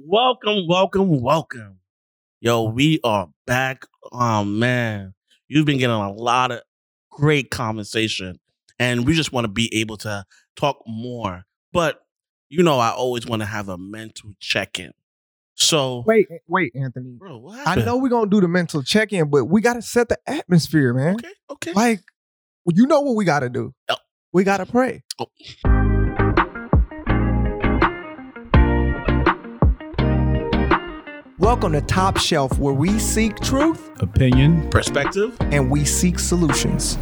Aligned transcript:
Welcome, 0.00 0.68
welcome, 0.68 1.20
welcome. 1.20 1.80
Yo, 2.40 2.70
we 2.70 3.00
are 3.02 3.28
back. 3.48 3.84
Oh 4.12 4.44
man, 4.44 5.12
you've 5.48 5.66
been 5.66 5.78
getting 5.78 5.96
a 5.96 6.12
lot 6.12 6.52
of 6.52 6.60
great 7.10 7.50
conversation, 7.50 8.38
and 8.78 9.04
we 9.04 9.14
just 9.14 9.32
want 9.32 9.46
to 9.46 9.48
be 9.48 9.74
able 9.74 9.96
to 9.98 10.24
talk 10.54 10.84
more. 10.86 11.42
But 11.72 12.00
you 12.48 12.62
know, 12.62 12.78
I 12.78 12.90
always 12.90 13.26
want 13.26 13.42
to 13.42 13.46
have 13.46 13.68
a 13.68 13.76
mental 13.76 14.34
check-in. 14.38 14.92
So, 15.56 16.04
Wait, 16.06 16.28
eh, 16.30 16.38
wait, 16.46 16.72
Anthony. 16.76 17.16
bro, 17.18 17.38
what 17.38 17.66
I 17.66 17.74
know 17.74 17.96
we're 17.96 18.08
gonna 18.08 18.30
do 18.30 18.40
the 18.40 18.46
mental 18.46 18.84
check-in, 18.84 19.28
but 19.28 19.46
we 19.46 19.60
gotta 19.60 19.82
set 19.82 20.08
the 20.08 20.18
atmosphere, 20.28 20.94
man. 20.94 21.14
Okay, 21.14 21.32
okay. 21.50 21.72
Like, 21.72 22.02
you 22.72 22.86
know 22.86 23.00
what 23.00 23.16
we 23.16 23.24
gotta 23.24 23.48
do. 23.48 23.74
Oh. 23.88 23.96
We 24.32 24.44
gotta 24.44 24.64
pray. 24.64 25.02
Oh. 25.18 25.97
Welcome 31.38 31.72
to 31.72 31.80
Top 31.80 32.18
Shelf, 32.18 32.58
where 32.58 32.74
we 32.74 32.98
seek 32.98 33.36
truth 33.40 33.90
opinion. 34.00 34.68
Perspective. 34.70 35.36
and 35.40 35.70
we 35.70 35.84
seek 35.84 36.18
solutions. 36.18 36.98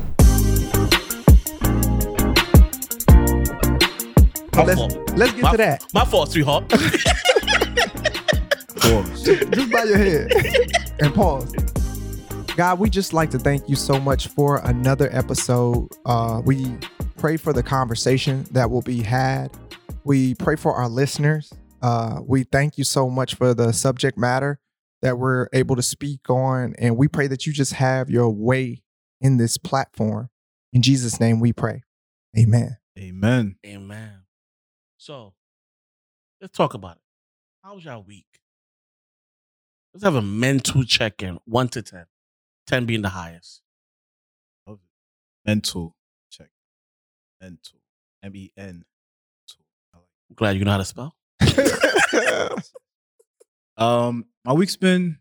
My 4.55 4.65
Let's, 4.65 4.97
let's 5.17 5.33
get 5.33 5.43
My- 5.43 5.51
to 5.53 5.57
that. 5.59 5.85
My 5.95 6.05
fault, 6.05 6.33
sweetheart. 6.33 6.69
Pause. 8.77 9.23
just 9.25 9.71
bow 9.73 9.83
your 9.85 9.99
head 9.99 10.33
and 11.01 11.15
pause. 11.15 11.53
God, 12.57 12.79
we 12.79 12.89
just 12.89 13.13
like 13.13 13.31
to 13.31 13.39
thank 13.39 13.69
you 13.69 13.77
so 13.77 13.99
much 14.01 14.29
for 14.29 14.59
another 14.65 15.09
episode. 15.13 15.89
Uh, 16.07 16.41
we 16.45 16.75
pray 17.17 17.37
for 17.37 17.53
the 17.53 17.63
conversation 17.63 18.47
that 18.53 18.71
will 18.71 18.81
be 18.83 19.03
had. 19.03 19.51
We 20.05 20.35
pray 20.37 20.57
for 20.57 20.73
our 20.75 20.89
listeners. 20.89 21.53
Uh, 21.87 22.21
we 22.27 22.43
thank 22.43 22.77
you 22.77 22.83
so 22.83 23.09
much 23.09 23.37
for 23.37 23.55
the 23.55 23.71
subject 23.71 24.19
matter 24.19 24.59
that 25.03 25.19
we're 25.19 25.47
able 25.53 25.77
to 25.77 25.83
speak 25.83 26.29
on. 26.29 26.75
And 26.79 26.97
we 26.97 27.07
pray 27.07 27.29
that 27.29 27.47
you 27.47 27.53
just 27.53 27.75
have 27.75 28.11
your 28.11 28.29
way 28.29 28.83
in 29.21 29.37
this 29.37 29.57
platform. 29.57 30.29
In 30.73 30.83
Jesus' 30.83 31.21
name 31.21 31.39
we 31.39 31.53
pray. 31.53 31.85
Amen. 32.37 32.79
Amen. 32.99 33.55
Amen. 33.65 34.25
So, 34.99 35.35
let's 36.41 36.57
talk 36.57 36.75
about 36.75 36.97
it. 36.97 37.03
How 37.63 37.77
was 37.77 37.85
your 37.85 38.01
week? 38.01 38.27
Let's 39.95 40.03
have 40.03 40.17
a 40.17 40.23
mental 40.23 40.83
check-in, 40.83 41.39
one 41.45 41.69
to 41.69 41.83
ten. 41.83 42.07
Ten 42.67 42.85
being 42.85 43.03
the 43.03 43.11
highest. 43.11 43.63
Mental 45.47 45.95
check. 46.31 46.51
Mental. 47.41 47.79
M 48.25 48.35
E 48.35 48.51
N. 48.57 48.85
I'm 49.95 50.01
glad 50.35 50.57
you 50.57 50.65
know 50.65 50.73
how 50.73 50.79
to 50.79 50.85
spell. 50.85 51.15
Um, 53.79 54.25
my 54.43 54.55
week's 54.55 54.77
been 54.77 55.19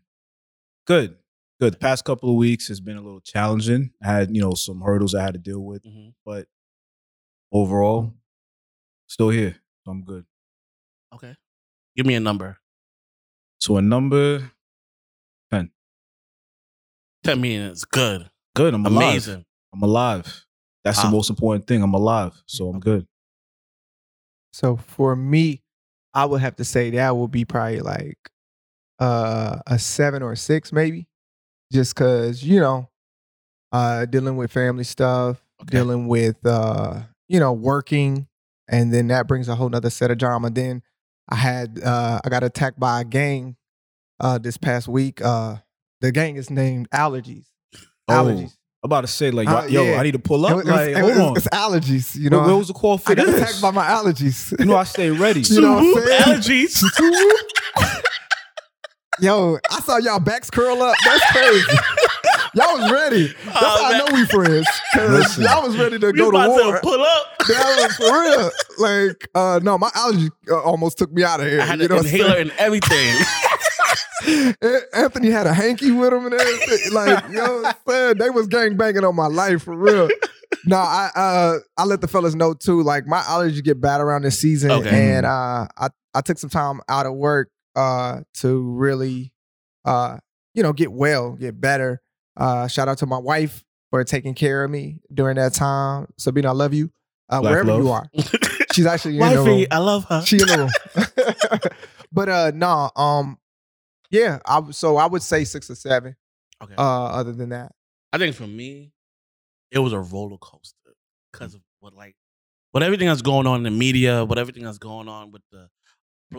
good. 0.86 1.16
Good. 1.60 1.74
The 1.74 1.78
past 1.78 2.06
couple 2.06 2.30
of 2.30 2.36
weeks 2.36 2.68
has 2.68 2.80
been 2.80 2.96
a 2.96 3.02
little 3.02 3.20
challenging. 3.20 3.90
I 4.02 4.06
had, 4.06 4.34
you 4.34 4.40
know, 4.40 4.54
some 4.54 4.80
hurdles 4.80 5.14
I 5.14 5.22
had 5.22 5.34
to 5.34 5.38
deal 5.38 5.60
with, 5.60 5.82
Mhm. 5.84 6.14
but 6.24 6.48
overall, 7.52 8.14
still 9.08 9.28
here. 9.28 9.56
So 9.84 9.90
I'm 9.90 10.04
good. 10.04 10.24
Okay. 11.14 11.36
Give 11.96 12.06
me 12.06 12.14
a 12.14 12.20
number. 12.20 12.58
So 13.60 13.76
a 13.76 13.82
number 13.82 14.50
Ten 17.24 17.40
meaning 17.40 17.66
it's 17.66 17.84
good. 17.84 18.30
good. 18.54 18.72
I'm 18.72 18.86
alive. 18.86 19.02
Amazing. 19.10 19.44
I'm 19.74 19.82
alive. 19.82 20.46
That's 20.84 20.98
Wow. 20.98 21.04
the 21.04 21.10
most 21.10 21.28
important 21.28 21.66
thing. 21.66 21.82
I'm 21.82 21.92
alive. 21.94 22.40
So 22.46 22.68
I'm 22.68 22.78
good. 22.78 23.06
So 24.52 24.76
for 24.76 25.16
me, 25.16 25.62
I 26.16 26.24
would 26.24 26.40
have 26.40 26.56
to 26.56 26.64
say 26.64 26.90
that 26.90 27.16
would 27.16 27.30
be 27.30 27.44
probably 27.44 27.80
like 27.80 28.18
uh, 28.98 29.58
a 29.66 29.78
seven 29.78 30.22
or 30.22 30.32
a 30.32 30.36
six, 30.36 30.72
maybe, 30.72 31.06
just 31.72 31.94
because 31.94 32.42
you 32.42 32.58
know, 32.58 32.88
uh, 33.72 34.06
dealing 34.06 34.36
with 34.36 34.50
family 34.50 34.84
stuff, 34.84 35.42
Okay. 35.62 35.78
dealing 35.78 36.06
with 36.08 36.36
uh, 36.44 37.00
you 37.28 37.38
know, 37.40 37.52
working, 37.52 38.26
and 38.68 38.92
then 38.92 39.08
that 39.08 39.26
brings 39.28 39.48
a 39.48 39.54
whole 39.54 39.68
nother 39.68 39.90
set 39.90 40.10
of 40.10 40.18
drama. 40.18 40.50
Then 40.50 40.82
I 41.28 41.36
had 41.36 41.80
uh, 41.82 42.20
I 42.24 42.28
got 42.28 42.42
attacked 42.44 42.80
by 42.80 43.02
a 43.02 43.04
gang 43.04 43.56
uh, 44.18 44.38
this 44.38 44.56
past 44.56 44.88
week. 44.88 45.20
Uh, 45.22 45.56
the 46.00 46.12
gang 46.12 46.36
is 46.36 46.50
named 46.50 46.88
Allergies. 46.90 47.46
Allergies. 48.08 48.56
I'm 48.86 48.92
about 48.92 49.00
to 49.00 49.08
say, 49.08 49.32
like, 49.32 49.48
Uh, 49.48 49.66
yo, 49.68 49.82
yeah. 49.82 49.98
I 49.98 50.04
need 50.04 50.12
to 50.12 50.20
pull 50.20 50.46
up. 50.46 50.54
was- 50.58 50.64
like, 50.64 50.90
it 50.90 50.98
hold 50.98 51.08
was- 51.10 51.18
on. 51.18 51.36
It's 51.36 51.48
allergies. 51.48 52.14
You 52.14 52.30
know, 52.30 52.38
Where, 52.38 52.46
where 52.46 52.56
was 52.56 52.68
the 52.68 52.74
call 52.74 52.98
for 52.98 53.10
I 53.10 53.14
got 53.16 53.26
this? 53.26 53.34
attacked 53.42 53.60
by 53.60 53.72
my 53.72 53.84
allergies. 53.84 54.56
you 54.60 54.64
know, 54.64 54.76
I 54.76 54.84
stay 54.84 55.10
ready. 55.10 55.40
You 55.50 55.60
know 55.60 55.72
what 55.72 55.98
I'm 55.98 56.06
saying? 56.06 56.22
Allergies. 56.22 56.82
Yo, 59.18 59.58
I 59.72 59.80
saw 59.80 59.96
y'all 59.96 60.20
backs 60.20 60.50
curl 60.50 60.80
up. 60.82 60.94
That's 61.04 61.24
crazy. 61.32 61.78
y'all 62.54 62.78
was 62.78 62.92
ready. 62.92 63.26
That's 63.46 63.56
Oh, 63.60 63.82
how 63.82 63.92
I 63.92 63.98
know 63.98 64.06
we 64.14 64.24
friends. 64.26 64.66
'Cause 64.94 65.10
Listen. 65.10 65.44
y'all 65.44 65.66
was 65.66 65.76
ready 65.78 65.98
to 65.98 66.12
go 66.12 66.30
to 66.30 66.36
war. 66.48 66.74
to 66.74 66.80
pull 66.82 67.00
up. 67.00 67.38
That 67.48 67.88
was 67.88 67.96
for 67.96 68.12
real. 68.12 68.50
Like, 69.08 69.28
uh, 69.34 69.58
no, 69.62 69.78
my 69.78 69.90
allergy 69.94 70.28
uh, 70.50 70.60
almost 70.60 70.98
took 70.98 71.10
me 71.12 71.24
out 71.24 71.40
of 71.40 71.46
here. 71.46 71.60
I 71.62 71.64
had 71.64 71.78
you 71.80 71.86
an 71.86 71.90
know 71.92 71.96
I'm 71.98 72.04
inhaler 72.04 72.36
and 72.36 72.52
everything. 72.58 73.14
Anthony 74.94 75.30
had 75.30 75.46
a 75.46 75.52
hanky 75.54 75.90
with 75.90 76.12
him 76.12 76.26
and 76.26 76.34
everything. 76.34 76.92
Like, 76.92 77.28
you 77.28 77.34
know 77.34 77.56
what 77.62 77.66
I'm 77.66 77.74
saying? 77.92 78.18
They 78.18 78.30
was 78.30 78.46
gang 78.46 78.76
banging 78.76 79.04
on 79.04 79.14
my 79.14 79.26
life 79.26 79.62
for 79.64 79.76
real. 79.76 80.08
No, 80.64 80.76
I 80.76 81.10
uh 81.14 81.58
I 81.76 81.84
let 81.84 82.00
the 82.00 82.08
fellas 82.08 82.34
know 82.34 82.54
too. 82.54 82.82
Like 82.82 83.06
my 83.06 83.20
allergies 83.20 83.62
get 83.62 83.80
bad 83.80 84.00
around 84.00 84.22
this 84.22 84.38
season, 84.40 84.70
Okay. 84.70 84.88
and 85.16 85.26
uh 85.26 85.66
I 85.76 85.88
I 86.14 86.20
took 86.22 86.38
some 86.38 86.50
time 86.50 86.80
out 86.88 87.06
of 87.06 87.14
work 87.14 87.50
uh 87.74 88.20
to 88.34 88.62
really 88.72 89.32
uh 89.84 90.18
you 90.54 90.62
know 90.62 90.72
get 90.72 90.90
well, 90.92 91.32
get 91.32 91.60
better. 91.60 92.00
Uh, 92.36 92.66
shout 92.68 92.88
out 92.88 92.98
to 92.98 93.06
my 93.06 93.18
wife 93.18 93.64
for 93.90 94.02
taking 94.04 94.34
care 94.34 94.62
of 94.64 94.70
me 94.70 95.00
during 95.12 95.36
that 95.36 95.54
time. 95.54 96.06
Sabina, 96.18 96.48
I 96.48 96.52
love 96.52 96.74
you. 96.74 96.90
Uh, 97.28 97.40
wherever 97.40 97.76
you 97.76 97.90
are, 97.90 98.04
she's 98.72 98.86
actually 98.86 99.14
in 99.18 99.28
the 99.28 99.36
room. 99.36 99.46
Wifey, 99.46 99.70
I 99.70 99.78
love 99.78 100.04
her. 100.04 100.22
She 100.24 100.36
in 100.40 100.46
the 100.46 100.58
room. 100.58 101.70
but 102.12 102.28
uh 102.28 102.52
no, 102.54 102.90
um 102.96 103.38
yeah, 104.16 104.38
I 104.46 104.60
so 104.70 104.96
I 104.96 105.06
would 105.06 105.22
say 105.22 105.44
six 105.44 105.70
or 105.70 105.74
seven. 105.74 106.16
okay. 106.62 106.74
Uh 106.76 107.06
other 107.06 107.32
than 107.32 107.50
that. 107.50 107.72
I 108.12 108.18
think 108.18 108.34
for 108.34 108.46
me, 108.46 108.92
it 109.70 109.78
was 109.78 109.92
a 109.92 110.00
roller 110.00 110.38
coaster 110.38 110.94
because 111.32 111.54
of 111.54 111.60
what 111.80 111.94
like 111.94 112.16
what 112.72 112.82
everything 112.82 113.08
that's 113.08 113.22
going 113.22 113.46
on 113.46 113.58
in 113.58 113.62
the 113.62 113.70
media, 113.70 114.24
what 114.24 114.38
everything 114.38 114.64
that's 114.64 114.78
going 114.78 115.08
on 115.08 115.32
with 115.32 115.42
the 115.52 115.68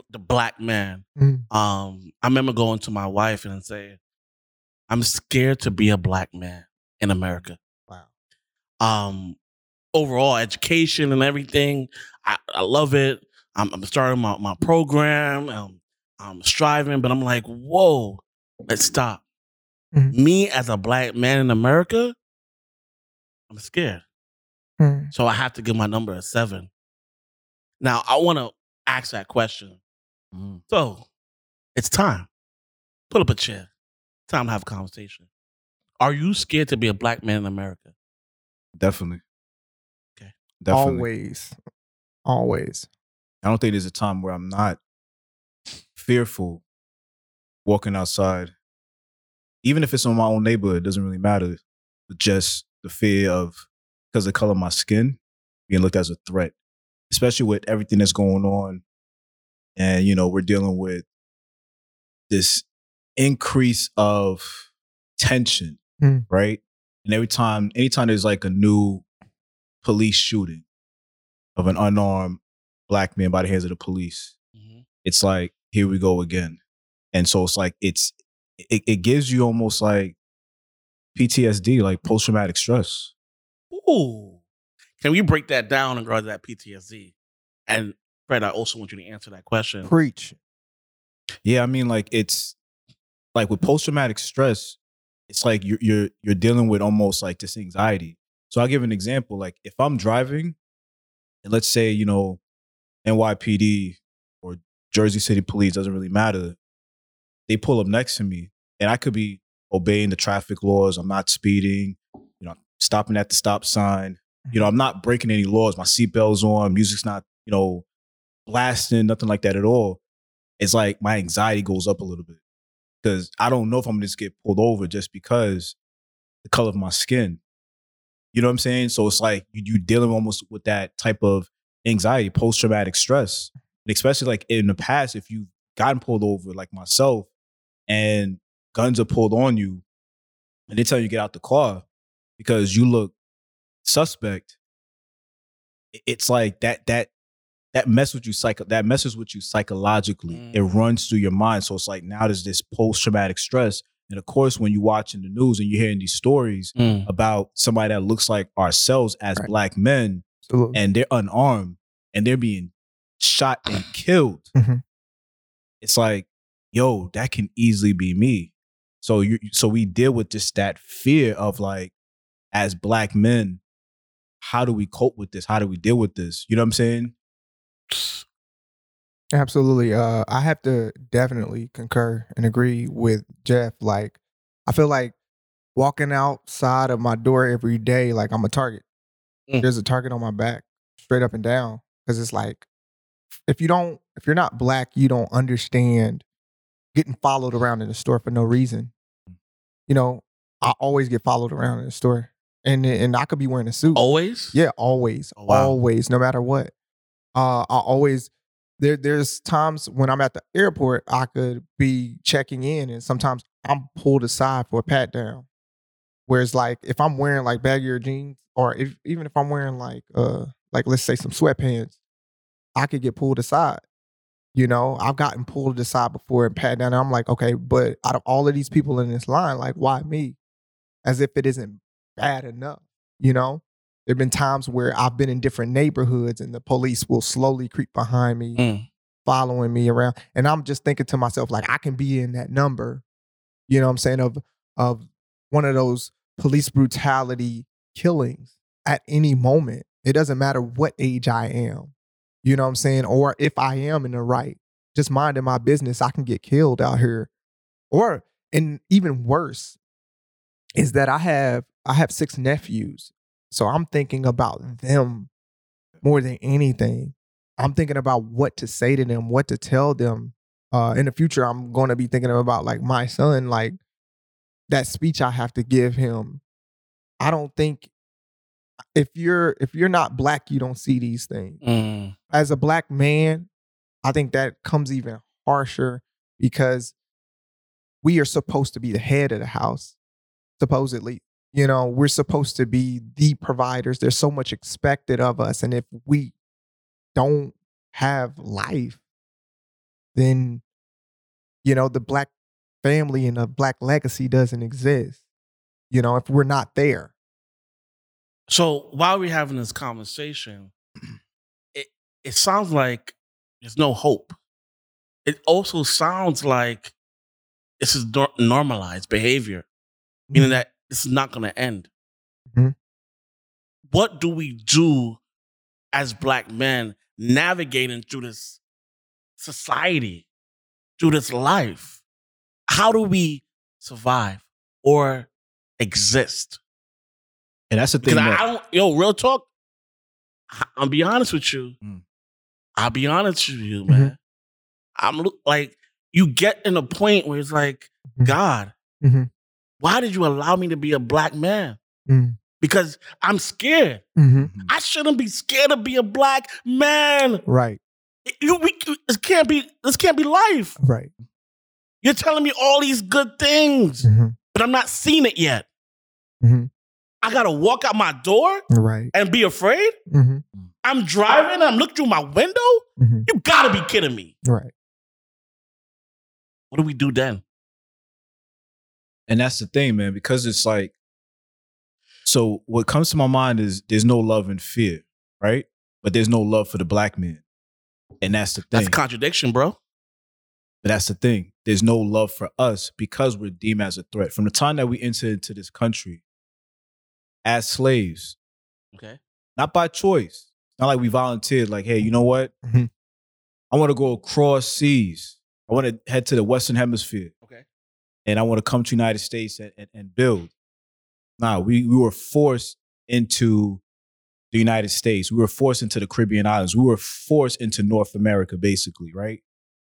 the 0.09 0.19
black 0.19 0.59
man. 0.59 1.05
Mm. 1.17 1.51
Um, 1.53 2.11
I 2.21 2.27
remember 2.27 2.53
going 2.53 2.79
to 2.79 2.91
my 2.91 3.07
wife 3.07 3.45
and 3.45 3.63
saying, 3.63 3.97
"I'm 4.89 5.03
scared 5.03 5.59
to 5.61 5.71
be 5.71 5.89
a 5.89 5.97
black 5.97 6.33
man 6.33 6.65
in 6.99 7.11
America." 7.11 7.57
Wow. 7.87 8.07
Um, 8.79 9.35
overall 9.93 10.37
education 10.37 11.11
and 11.11 11.23
everything, 11.23 11.87
I, 12.25 12.37
I 12.53 12.61
love 12.61 12.93
it. 12.93 13.25
I'm, 13.55 13.73
I'm 13.73 13.83
starting 13.85 14.21
my 14.21 14.37
my 14.37 14.55
program. 14.61 15.49
Um, 15.49 15.81
I'm 16.19 16.41
striving, 16.41 17.01
but 17.01 17.11
I'm 17.11 17.21
like, 17.21 17.45
whoa, 17.45 18.19
let's 18.67 18.83
stop. 18.85 19.23
Mhm. 19.95 20.13
Me 20.13 20.49
as 20.49 20.69
a 20.69 20.77
black 20.77 21.15
man 21.15 21.39
in 21.39 21.51
America, 21.51 22.13
I'm 23.49 23.57
scared. 23.59 24.03
Hmm. 24.79 25.05
So 25.11 25.25
I 25.25 25.33
have 25.33 25.53
to 25.53 25.61
give 25.61 25.75
my 25.75 25.87
number 25.87 26.13
a 26.13 26.21
seven. 26.21 26.69
Now 27.79 28.03
I 28.07 28.17
want 28.17 28.39
to 28.39 28.51
ask 28.85 29.11
that 29.11 29.27
question. 29.27 29.79
Mm. 30.33 30.61
So 30.69 31.05
it's 31.75 31.89
time. 31.89 32.27
Pull 33.09 33.21
up 33.21 33.29
a 33.29 33.35
chair. 33.35 33.69
Time 34.27 34.45
to 34.47 34.51
have 34.51 34.63
a 34.63 34.65
conversation. 34.65 35.27
Are 35.99 36.11
you 36.11 36.33
scared 36.33 36.67
to 36.69 36.77
be 36.77 36.87
a 36.87 36.93
black 36.93 37.23
man 37.23 37.37
in 37.37 37.45
America? 37.45 37.93
Definitely. 38.77 39.21
Okay. 40.19 40.33
Definitely. 40.61 40.93
Always. 40.97 41.53
Always. 42.25 42.87
I 43.43 43.49
don't 43.49 43.59
think 43.59 43.73
there's 43.73 43.85
a 43.85 43.91
time 43.91 44.21
where 44.21 44.33
I'm 44.33 44.49
not 44.49 44.79
fearful 46.07 46.63
walking 47.65 47.95
outside. 47.95 48.51
Even 49.63 49.83
if 49.83 49.93
it's 49.93 50.05
in 50.05 50.15
my 50.15 50.25
own 50.25 50.43
neighborhood, 50.43 50.77
it 50.77 50.83
doesn't 50.83 51.03
really 51.03 51.17
matter. 51.17 51.57
But 52.07 52.17
just 52.17 52.65
the 52.83 52.89
fear 52.89 53.29
of, 53.29 53.67
because 54.11 54.25
of 54.25 54.33
the 54.33 54.39
color 54.39 54.51
of 54.51 54.57
my 54.57 54.69
skin, 54.69 55.19
being 55.67 55.81
looked 55.81 55.97
as 55.97 56.09
a 56.09 56.15
threat, 56.27 56.53
especially 57.11 57.45
with 57.45 57.67
everything 57.67 57.99
that's 57.99 58.13
going 58.13 58.45
on. 58.45 58.83
And, 59.75 60.05
you 60.05 60.15
know, 60.15 60.27
we're 60.29 60.41
dealing 60.41 60.77
with 60.77 61.03
this 62.29 62.63
increase 63.17 63.89
of 63.97 64.71
tension, 65.19 65.77
Hmm. 65.99 66.19
right? 66.29 66.61
And 67.05 67.13
every 67.13 67.27
time, 67.27 67.71
anytime 67.75 68.07
there's 68.07 68.25
like 68.25 68.45
a 68.45 68.49
new 68.49 69.03
police 69.83 70.15
shooting 70.15 70.63
of 71.55 71.67
an 71.67 71.75
unarmed 71.77 72.39
black 72.89 73.17
man 73.17 73.31
by 73.31 73.41
the 73.41 73.47
hands 73.49 73.63
of 73.65 73.69
the 73.69 73.75
police, 73.75 74.35
it's 75.03 75.23
like 75.23 75.53
here 75.77 75.87
we 75.87 75.99
go 75.99 76.21
again 76.21 76.57
and 77.13 77.27
so 77.27 77.43
it's 77.43 77.57
like 77.57 77.75
it's 77.81 78.13
it, 78.57 78.81
it 78.87 78.95
gives 78.97 79.31
you 79.31 79.43
almost 79.43 79.81
like 79.81 80.15
ptsd 81.17 81.81
like 81.81 82.01
post-traumatic 82.03 82.57
stress 82.57 83.13
Ooh. 83.89 84.39
Can 85.01 85.11
we 85.11 85.21
break 85.21 85.47
that 85.47 85.69
down 85.69 85.97
in 85.97 86.03
regards 86.03 86.25
to 86.25 86.29
that 86.29 86.43
PTSD? 86.43 87.13
And 87.67 87.93
Fred, 88.27 88.43
I 88.43 88.49
also 88.49 88.79
want 88.79 88.91
you 88.91 88.97
to 88.97 89.05
answer 89.05 89.29
that 89.31 89.45
question. 89.45 89.87
Preach. 89.87 90.33
Yeah, 91.43 91.63
I 91.63 91.65
mean, 91.65 91.87
like 91.87 92.09
it's 92.11 92.55
like 93.35 93.49
with 93.49 93.61
post 93.61 93.85
traumatic 93.85 94.19
stress, 94.19 94.77
it's 95.29 95.45
like 95.45 95.63
you're 95.63 95.77
you're 95.81 96.09
you're 96.23 96.35
dealing 96.35 96.67
with 96.67 96.81
almost 96.81 97.21
like 97.21 97.39
this 97.39 97.57
anxiety. 97.57 98.17
So 98.49 98.61
I'll 98.61 98.67
give 98.67 98.83
an 98.83 98.91
example. 98.91 99.37
Like 99.37 99.57
if 99.63 99.73
I'm 99.77 99.97
driving, 99.97 100.55
and 101.43 101.53
let's 101.53 101.67
say 101.67 101.91
you 101.91 102.05
know 102.05 102.39
NYPD 103.05 103.91
or 103.91 103.97
Jersey 104.93 105.19
City 105.19 105.41
Police 105.41 105.73
doesn't 105.73 105.93
really 105.93 106.09
matter. 106.09 106.55
They 107.47 107.57
pull 107.57 107.79
up 107.79 107.87
next 107.87 108.17
to 108.17 108.23
me, 108.23 108.51
and 108.79 108.89
I 108.89 108.97
could 108.97 109.13
be 109.13 109.41
obeying 109.71 110.09
the 110.09 110.15
traffic 110.15 110.63
laws. 110.63 110.97
I'm 110.97 111.07
not 111.07 111.29
speeding. 111.29 111.95
You 112.15 112.47
know, 112.47 112.55
stopping 112.79 113.17
at 113.17 113.29
the 113.29 113.35
stop 113.35 113.65
sign. 113.65 114.17
You 114.51 114.59
know, 114.59 114.67
I'm 114.67 114.77
not 114.77 115.03
breaking 115.03 115.31
any 115.31 115.43
laws. 115.43 115.77
My 115.77 115.83
seatbelt's 115.83 116.43
on. 116.43 116.73
Music's 116.73 117.05
not 117.05 117.23
you 117.45 117.51
know 117.51 117.85
blasting. 118.45 119.07
Nothing 119.07 119.29
like 119.29 119.41
that 119.43 119.55
at 119.55 119.65
all. 119.65 120.01
It's 120.59 120.73
like 120.73 121.01
my 121.01 121.17
anxiety 121.17 121.61
goes 121.61 121.87
up 121.87 122.01
a 122.01 122.05
little 122.05 122.23
bit 122.25 122.37
because 123.01 123.29
I 123.39 123.49
don't 123.49 123.69
know 123.69 123.79
if 123.79 123.85
I'm 123.85 123.95
gonna 123.95 124.05
just 124.05 124.17
get 124.17 124.33
pulled 124.45 124.59
over 124.59 124.87
just 124.87 125.11
because 125.13 125.75
the 126.43 126.49
color 126.49 126.69
of 126.69 126.75
my 126.75 126.89
skin. 126.89 127.39
You 128.33 128.41
know 128.41 128.47
what 128.47 128.53
I'm 128.53 128.57
saying? 128.59 128.89
So 128.89 129.07
it's 129.07 129.19
like 129.21 129.45
you 129.51 129.63
you 129.65 129.79
dealing 129.79 130.11
almost 130.11 130.43
with 130.49 130.63
that 130.65 130.97
type 130.97 131.19
of 131.21 131.49
anxiety, 131.85 132.29
post 132.29 132.59
traumatic 132.59 132.95
stress, 132.95 133.51
and 133.87 133.95
especially 133.95 134.27
like 134.27 134.45
in 134.49 134.67
the 134.67 134.75
past, 134.75 135.15
if 135.15 135.29
you've 135.29 135.47
gotten 135.77 135.99
pulled 135.99 136.23
over, 136.23 136.51
like 136.53 136.73
myself, 136.73 137.27
and 137.87 138.39
guns 138.73 138.99
are 138.99 139.05
pulled 139.05 139.33
on 139.33 139.55
you, 139.57 139.81
and 140.69 140.77
they 140.77 140.83
tell 140.83 140.97
you 140.99 141.05
to 141.05 141.09
get 141.09 141.19
out 141.19 141.33
the 141.33 141.39
car 141.39 141.83
because 142.37 142.75
you 142.75 142.85
look 142.89 143.13
suspect. 143.83 144.57
It's 146.05 146.29
like 146.29 146.59
that 146.61 146.85
that 146.87 147.09
that 147.73 147.87
mess 147.87 148.13
with 148.13 148.25
you 148.27 148.33
psycho 148.33 148.63
that 148.65 148.85
messes 148.85 149.15
with 149.15 149.33
you 149.33 149.41
psychologically. 149.41 150.35
It 150.53 150.59
Mm. 150.59 150.73
runs 150.73 151.07
through 151.07 151.19
your 151.19 151.31
mind. 151.31 151.63
So 151.63 151.75
it's 151.75 151.87
like 151.87 152.03
now 152.03 152.25
there's 152.27 152.43
this 152.43 152.61
post 152.61 153.01
traumatic 153.03 153.37
stress. 153.37 153.81
And 154.09 154.17
of 154.17 154.25
course, 154.25 154.59
when 154.59 154.71
you're 154.71 154.81
watching 154.81 155.21
the 155.21 155.29
news 155.29 155.59
and 155.59 155.69
you're 155.69 155.81
hearing 155.81 155.99
these 155.99 156.13
stories 156.13 156.73
Mm. 156.77 157.05
about 157.07 157.51
somebody 157.55 157.93
that 157.93 158.01
looks 158.01 158.29
like 158.29 158.49
ourselves 158.57 159.15
as 159.21 159.37
Right. 159.39 159.47
black 159.47 159.77
men 159.77 160.23
Absolutely. 160.43 160.79
and 160.79 160.95
they're 160.95 161.05
unarmed 161.11 161.77
and 162.13 162.25
they're 162.25 162.37
being 162.37 162.71
shot 163.19 163.59
and 163.65 163.83
killed, 163.93 164.41
Mhm. 164.55 164.83
it's 165.81 165.97
like, 165.97 166.27
yo, 166.71 167.09
that 167.13 167.31
can 167.31 167.49
easily 167.55 167.93
be 167.93 168.13
me. 168.13 168.53
So 168.99 169.21
you 169.21 169.39
so 169.51 169.67
we 169.67 169.85
deal 169.85 170.11
with 170.11 170.29
just 170.29 170.55
that 170.55 170.79
fear 170.79 171.33
of 171.35 171.59
like, 171.59 171.93
as 172.53 172.75
black 172.75 173.15
men, 173.15 173.59
how 174.39 174.65
do 174.65 174.73
we 174.73 174.85
cope 174.85 175.17
with 175.17 175.31
this? 175.31 175.45
How 175.45 175.59
do 175.59 175.67
we 175.67 175.77
deal 175.77 175.97
with 175.97 176.15
this? 176.15 176.45
You 176.49 176.55
know 176.55 176.61
what 176.61 176.67
I'm 176.67 176.71
saying? 176.73 177.13
Absolutely. 179.33 179.93
Uh, 179.93 180.23
I 180.27 180.41
have 180.41 180.61
to 180.61 180.93
definitely 181.11 181.69
concur 181.73 182.25
and 182.37 182.45
agree 182.45 182.87
with 182.87 183.23
Jeff. 183.43 183.73
Like, 183.81 184.19
I 184.67 184.71
feel 184.71 184.87
like 184.87 185.13
walking 185.75 186.13
outside 186.13 186.89
of 186.89 186.99
my 186.99 187.15
door 187.15 187.45
every 187.45 187.77
day, 187.77 188.13
like 188.13 188.31
I'm 188.31 188.45
a 188.45 188.49
target. 188.49 188.83
Mm. 189.51 189.61
There's 189.61 189.77
a 189.77 189.83
target 189.83 190.11
on 190.13 190.21
my 190.21 190.31
back, 190.31 190.63
straight 190.97 191.23
up 191.23 191.33
and 191.33 191.43
down. 191.43 191.81
Because 192.05 192.19
it's 192.19 192.31
like, 192.31 192.66
if 193.47 193.61
you 193.61 193.67
don't, 193.67 193.99
if 194.15 194.25
you're 194.25 194.35
not 194.35 194.57
black, 194.57 194.89
you 194.95 195.07
don't 195.07 195.31
understand 195.31 196.23
getting 196.95 197.15
followed 197.21 197.53
around 197.53 197.81
in 197.81 197.87
the 197.87 197.93
store 197.93 198.19
for 198.19 198.31
no 198.31 198.43
reason. 198.43 198.91
You 199.87 199.95
know, 199.95 200.21
I 200.61 200.73
always 200.79 201.07
get 201.09 201.23
followed 201.23 201.51
around 201.53 201.79
in 201.79 201.85
the 201.85 201.91
store, 201.91 202.31
and 202.65 202.85
and 202.85 203.15
I 203.15 203.25
could 203.25 203.39
be 203.39 203.47
wearing 203.47 203.67
a 203.67 203.73
suit. 203.73 203.95
Always? 203.95 204.51
Yeah, 204.53 204.71
always, 204.77 205.31
Oh, 205.37 205.45
wow. 205.45 205.63
always, 205.67 206.09
no 206.09 206.19
matter 206.19 206.41
what. 206.41 206.71
Uh, 207.35 207.61
I 207.61 207.77
always 207.77 208.29
there. 208.79 208.97
There's 208.97 209.39
times 209.39 209.87
when 209.89 210.09
I'm 210.09 210.21
at 210.21 210.33
the 210.33 210.41
airport, 210.55 211.03
I 211.07 211.25
could 211.27 211.65
be 211.77 212.17
checking 212.23 212.63
in, 212.63 212.89
and 212.89 213.03
sometimes 213.03 213.43
I'm 213.67 213.87
pulled 213.95 214.23
aside 214.23 214.65
for 214.69 214.79
a 214.79 214.83
pat 214.83 215.11
down. 215.13 215.45
Whereas, 216.25 216.53
like, 216.55 216.79
if 216.83 216.99
I'm 216.99 217.17
wearing 217.17 217.45
like 217.45 217.61
baggier 217.61 218.01
jeans, 218.01 218.37
or 218.55 218.75
if 218.75 218.95
even 219.05 219.25
if 219.25 219.37
I'm 219.37 219.49
wearing 219.49 219.77
like 219.77 220.03
uh 220.15 220.45
like 220.73 220.87
let's 220.87 221.03
say 221.03 221.15
some 221.15 221.31
sweatpants, 221.31 221.97
I 222.77 222.87
could 222.87 223.01
get 223.01 223.15
pulled 223.15 223.39
aside. 223.39 223.79
You 224.53 224.67
know, 224.67 224.97
I've 224.99 225.15
gotten 225.17 225.45
pulled 225.45 225.79
aside 225.79 226.13
before 226.13 226.45
and 226.45 226.55
pat 226.55 226.79
down. 226.79 226.87
And 226.87 226.95
I'm 226.95 227.11
like, 227.11 227.27
okay, 227.29 227.53
but 227.53 227.97
out 228.05 228.15
of 228.15 228.21
all 228.25 228.47
of 228.47 228.55
these 228.55 228.69
people 228.69 228.99
in 228.99 229.09
this 229.11 229.27
line, 229.27 229.57
like, 229.57 229.75
why 229.75 230.01
me? 230.01 230.35
As 231.05 231.21
if 231.21 231.31
it 231.35 231.45
isn't 231.45 231.79
bad 232.15 232.43
enough. 232.45 232.81
You 233.19 233.33
know, 233.33 233.61
there 234.05 234.13
have 234.13 234.17
been 234.17 234.29
times 234.29 234.67
where 234.69 234.97
I've 234.97 235.17
been 235.17 235.29
in 235.29 235.39
different 235.41 235.71
neighborhoods 235.73 236.39
and 236.41 236.55
the 236.55 236.61
police 236.61 237.07
will 237.09 237.21
slowly 237.21 237.67
creep 237.67 237.91
behind 237.93 238.39
me, 238.39 238.55
Mm. 238.55 238.89
following 239.25 239.73
me 239.73 239.89
around. 239.89 240.15
And 240.33 240.47
I'm 240.47 240.63
just 240.63 240.83
thinking 240.83 241.05
to 241.07 241.17
myself, 241.17 241.51
like, 241.51 241.69
I 241.69 241.77
can 241.77 241.95
be 241.95 242.19
in 242.19 242.31
that 242.31 242.49
number, 242.49 243.03
you 243.67 243.79
know 243.79 243.87
what 243.87 243.91
I'm 243.91 243.97
saying, 243.97 244.19
of 244.21 244.37
of 244.75 245.07
one 245.49 245.65
of 245.65 245.73
those 245.75 246.11
police 246.37 246.69
brutality 246.69 247.65
killings 247.95 248.57
at 248.85 249.01
any 249.07 249.33
moment. 249.35 249.85
It 250.03 250.13
doesn't 250.13 250.37
matter 250.37 250.61
what 250.61 250.93
age 250.99 251.27
I 251.27 251.47
am, 251.47 251.93
you 252.47 252.55
know 252.55 252.63
what 252.63 252.69
I'm 252.69 252.75
saying? 252.75 253.05
Or 253.05 253.35
if 253.39 253.57
I 253.57 253.75
am 253.75 254.05
in 254.05 254.11
the 254.11 254.21
right, 254.21 254.57
just 254.95 255.11
minding 255.11 255.43
my 255.43 255.57
business, 255.57 256.01
I 256.01 256.11
can 256.11 256.23
get 256.23 256.41
killed 256.41 256.81
out 256.81 256.99
here. 256.99 257.29
Or 257.91 258.23
and 258.53 258.79
even 258.89 259.23
worse 259.23 259.77
is 260.75 260.93
that 260.93 261.09
I 261.09 261.17
have 261.19 261.65
I 261.85 261.93
have 261.93 262.11
six 262.11 262.37
nephews. 262.37 263.11
So 263.51 263.67
I'm 263.67 263.85
thinking 263.85 264.25
about 264.25 264.79
them 264.79 265.29
more 266.01 266.21
than 266.21 266.37
anything. 266.41 267.13
I'm 267.57 267.73
thinking 267.73 267.97
about 267.97 268.23
what 268.23 268.57
to 268.57 268.67
say 268.67 268.95
to 268.95 269.05
them, 269.05 269.29
what 269.29 269.47
to 269.47 269.57
tell 269.57 269.93
them. 269.93 270.33
Uh, 270.71 270.93
in 270.97 271.05
the 271.05 271.11
future, 271.13 271.45
I'm 271.45 271.71
going 271.71 271.89
to 271.89 271.95
be 271.95 272.07
thinking 272.07 272.29
about 272.29 272.65
like 272.65 272.81
my 272.81 273.05
son, 273.05 273.49
like 273.49 273.73
that 274.69 274.85
speech 274.85 275.21
I 275.21 275.31
have 275.31 275.53
to 275.53 275.63
give 275.63 275.95
him. 275.95 276.41
I 277.19 277.31
don't 277.31 277.55
think 277.55 277.89
if 278.97 279.09
you're 279.13 279.55
if 279.61 279.75
you're 279.75 279.89
not 279.89 280.17
black, 280.17 280.49
you 280.49 280.59
don't 280.59 280.77
see 280.77 280.97
these 280.97 281.27
things. 281.27 281.61
Mm. 281.61 282.17
As 282.31 282.49
a 282.49 282.57
black 282.57 282.89
man, 282.89 283.47
I 284.03 284.11
think 284.11 284.31
that 284.31 284.55
comes 284.63 284.91
even 284.91 285.19
harsher 285.45 286.01
because 286.39 286.95
we 288.01 288.19
are 288.19 288.25
supposed 288.25 288.73
to 288.73 288.79
be 288.79 288.91
the 288.91 288.99
head 288.99 289.31
of 289.31 289.39
the 289.39 289.45
house, 289.45 289.95
supposedly. 290.59 291.21
You 291.53 291.67
know, 291.67 291.85
we're 291.85 292.07
supposed 292.07 292.55
to 292.57 292.65
be 292.65 292.99
the 293.15 293.35
providers. 293.35 293.99
There's 293.99 294.17
so 294.17 294.31
much 294.31 294.51
expected 294.51 295.19
of 295.19 295.39
us. 295.39 295.63
And 295.63 295.73
if 295.73 295.85
we 296.05 296.33
don't 297.15 297.53
have 297.93 298.37
life, 298.37 298.99
then, 300.15 300.61
you 301.63 301.73
know, 301.73 301.87
the 301.87 301.99
black 301.99 302.29
family 302.83 303.27
and 303.27 303.37
the 303.37 303.47
black 303.47 303.77
legacy 303.79 304.27
doesn't 304.27 304.61
exist. 304.61 305.21
You 305.89 306.01
know, 306.01 306.15
if 306.15 306.29
we're 306.29 306.43
not 306.43 306.75
there. 306.75 307.13
So 308.49 308.87
while 308.91 309.19
we're 309.19 309.31
having 309.33 309.57
this 309.57 309.71
conversation, 309.71 310.71
it 311.73 311.87
it 312.23 312.33
sounds 312.33 312.71
like 312.71 313.13
there's 313.61 313.77
no 313.77 313.93
hope. 313.93 314.33
It 315.25 315.41
also 315.45 315.83
sounds 315.83 316.45
like 316.45 316.93
this 317.79 317.95
is 317.95 318.05
nor- 318.13 318.33
normalized 318.39 319.09
behavior, 319.09 319.65
meaning 320.29 320.49
that 320.51 320.73
this 320.89 321.05
is 321.05 321.11
not 321.11 321.31
going 321.31 321.49
to 321.49 321.59
end. 321.59 321.89
Mhm. 322.57 322.75
What 323.91 324.19
do 324.19 324.29
we 324.29 324.53
do 324.53 325.17
as 325.93 326.13
black 326.13 326.51
men 326.51 326.95
navigating 327.17 328.01
through 328.03 328.21
this 328.21 328.59
society, 329.37 330.27
through 330.99 331.11
this 331.11 331.33
life? 331.33 332.01
How 332.69 332.91
do 332.91 333.01
we 333.03 333.43
survive 333.79 334.43
or 334.83 335.29
exist? 335.79 336.59
And 337.71 337.79
that's 337.79 337.91
the 337.91 337.99
thing. 337.99 338.15
That- 338.15 338.39
I 338.39 338.45
don't, 338.45 338.63
yo, 338.71 338.95
real 338.95 339.13
talk. 339.13 339.43
I'll 340.77 340.87
be 340.87 341.03
honest 341.03 341.33
with 341.33 341.51
you. 341.53 341.73
Mm. 341.83 342.01
I'll 342.77 342.89
be 342.89 343.07
honest 343.07 343.49
with 343.49 343.59
you, 343.59 343.85
man. 343.85 344.17
I'm 344.97 345.25
like 345.45 345.77
you 346.13 346.27
get 346.27 346.61
in 346.65 346.77
a 346.77 346.83
point 346.83 347.27
where 347.27 347.37
it's 347.37 347.51
like, 347.51 347.89
Mhm. 348.19 348.25
God, 348.25 348.73
Mhm. 349.03 349.29
why 349.79 349.99
did 349.99 350.15
you 350.15 350.25
allow 350.25 350.55
me 350.55 350.69
to 350.69 350.77
be 350.77 350.93
a 350.93 350.99
black 350.99 351.33
man? 351.35 351.77
Mm. 352.09 352.37
Because 352.61 352.97
I'm 353.21 353.37
scared. 353.39 354.01
hmm 354.15 354.45
I 354.69 354.79
shouldn't 354.79 355.17
be 355.17 355.27
scared 355.27 355.69
to 355.71 355.77
be 355.77 355.97
a 355.97 356.03
black 356.03 356.49
man. 356.65 357.41
Right, 357.45 357.79
You, 358.41 358.55
we, 358.57 358.73
this 359.07 359.17
can't 359.17 359.47
be. 359.47 359.69
This 359.83 359.97
can't 359.97 360.17
be 360.17 360.23
life. 360.23 360.77
right. 360.81 361.11
You're 362.01 362.13
telling 362.13 362.43
me 362.43 362.51
all 362.59 362.79
these 362.81 363.01
good 363.01 363.37
things, 363.37 364.03
hmm 364.03 364.27
but 364.53 364.63
I'm 364.63 364.71
not 364.71 364.87
seeing 364.89 365.25
it 365.25 365.37
yet. 365.37 365.67
I 367.21 367.31
gotta 367.31 367.51
walk 367.51 367.83
out 367.85 367.95
my 367.95 368.13
door 368.23 368.61
Right. 368.71 369.09
and 369.13 369.31
be 369.31 369.43
afraid. 369.43 369.91
hmm 370.11 370.37
I'm 370.83 371.03
driving. 371.03 371.61
I'm 371.61 371.75
looking 371.75 371.95
through 371.97 372.05
my 372.05 372.21
window. 372.23 372.61
hmm 372.97 373.21
You 373.27 373.39
gotta 373.43 373.73
be 373.73 373.81
kidding 373.87 374.15
me. 374.15 374.37
Right. 374.47 374.71
What 376.69 376.77
do 376.77 376.83
we 376.83 376.93
do 376.93 377.11
then? 377.11 377.43
And 379.27 379.39
that's 379.41 379.59
the 379.59 379.67
thing, 379.67 379.95
man, 379.97 380.13
because 380.13 380.45
it's 380.45 380.65
like, 380.65 380.93
so 382.23 382.63
what 382.65 382.87
comes 382.87 383.09
to 383.11 383.17
my 383.17 383.27
mind 383.27 383.59
is 383.59 383.81
there's 383.89 384.05
no 384.05 384.19
love 384.19 384.49
and 384.49 384.61
fear, 384.61 385.03
right? 385.41 385.65
But 386.03 386.13
there's 386.13 386.29
no 386.29 386.41
love 386.41 386.69
for 386.69 386.77
the 386.77 386.85
black 386.85 387.17
man. 387.17 387.43
And 388.21 388.33
that's 388.35 388.53
the 388.53 388.61
thing. 388.61 388.67
That's 388.71 388.87
a 388.87 388.91
contradiction, 388.91 389.51
bro. 389.51 389.77
But 390.83 390.89
that's 390.89 391.07
the 391.07 391.13
thing. 391.15 391.51
There's 391.65 391.83
no 391.83 391.97
love 391.97 392.31
for 392.31 392.49
us 392.57 392.91
because 392.97 393.37
we're 393.37 393.49
deemed 393.49 393.81
as 393.81 393.97
a 393.97 394.03
threat. 394.11 394.31
From 394.31 394.45
the 394.45 394.51
time 394.51 394.75
that 394.77 394.87
we 394.87 395.01
entered 395.01 395.31
into 395.33 395.53
this 395.53 395.69
country 395.69 396.21
as 397.47 397.67
slaves, 397.69 398.35
Okay. 398.95 399.17
not 399.55 399.73
by 399.73 399.87
choice. 399.87 400.51
Not 400.79 400.87
like 400.87 400.99
we 400.99 401.07
volunteered, 401.07 401.69
like, 401.69 401.85
hey, 401.85 401.97
you 401.97 402.11
know 402.11 402.21
what? 402.23 402.53
Mhm. 402.63 402.89
I 403.71 403.77
want 403.77 403.89
to 403.89 403.95
go 403.95 404.11
across 404.11 404.67
seas. 404.67 405.39
I 405.69 405.73
want 405.73 405.87
to 405.87 406.11
head 406.11 406.25
to 406.27 406.35
the 406.35 406.43
Western 406.43 406.75
Hemisphere 406.75 407.31
Okay. 407.43 407.63
and 408.25 408.37
I 408.39 408.43
want 408.43 408.59
to 408.59 408.61
come 408.61 408.83
to 408.83 408.91
United 408.95 409.19
States 409.19 409.59
and, 409.59 409.71
and, 409.77 409.87
and 409.93 410.13
build. 410.15 410.49
Nah, 411.39 411.59
we, 411.59 411.85
we 411.87 411.95
were 411.95 412.11
forced 412.11 412.77
into 413.07 413.81
the 414.51 414.59
United 414.59 414.89
States. 414.89 415.31
We 415.31 415.37
were 415.39 415.47
forced 415.47 415.81
into 415.81 415.99
the 415.99 416.07
Caribbean 416.07 416.45
islands. 416.45 416.75
We 416.75 416.83
were 416.83 416.97
forced 416.97 417.59
into 417.61 417.81
North 417.83 418.13
America, 418.15 418.57
basically, 418.57 419.11
right? 419.13 419.41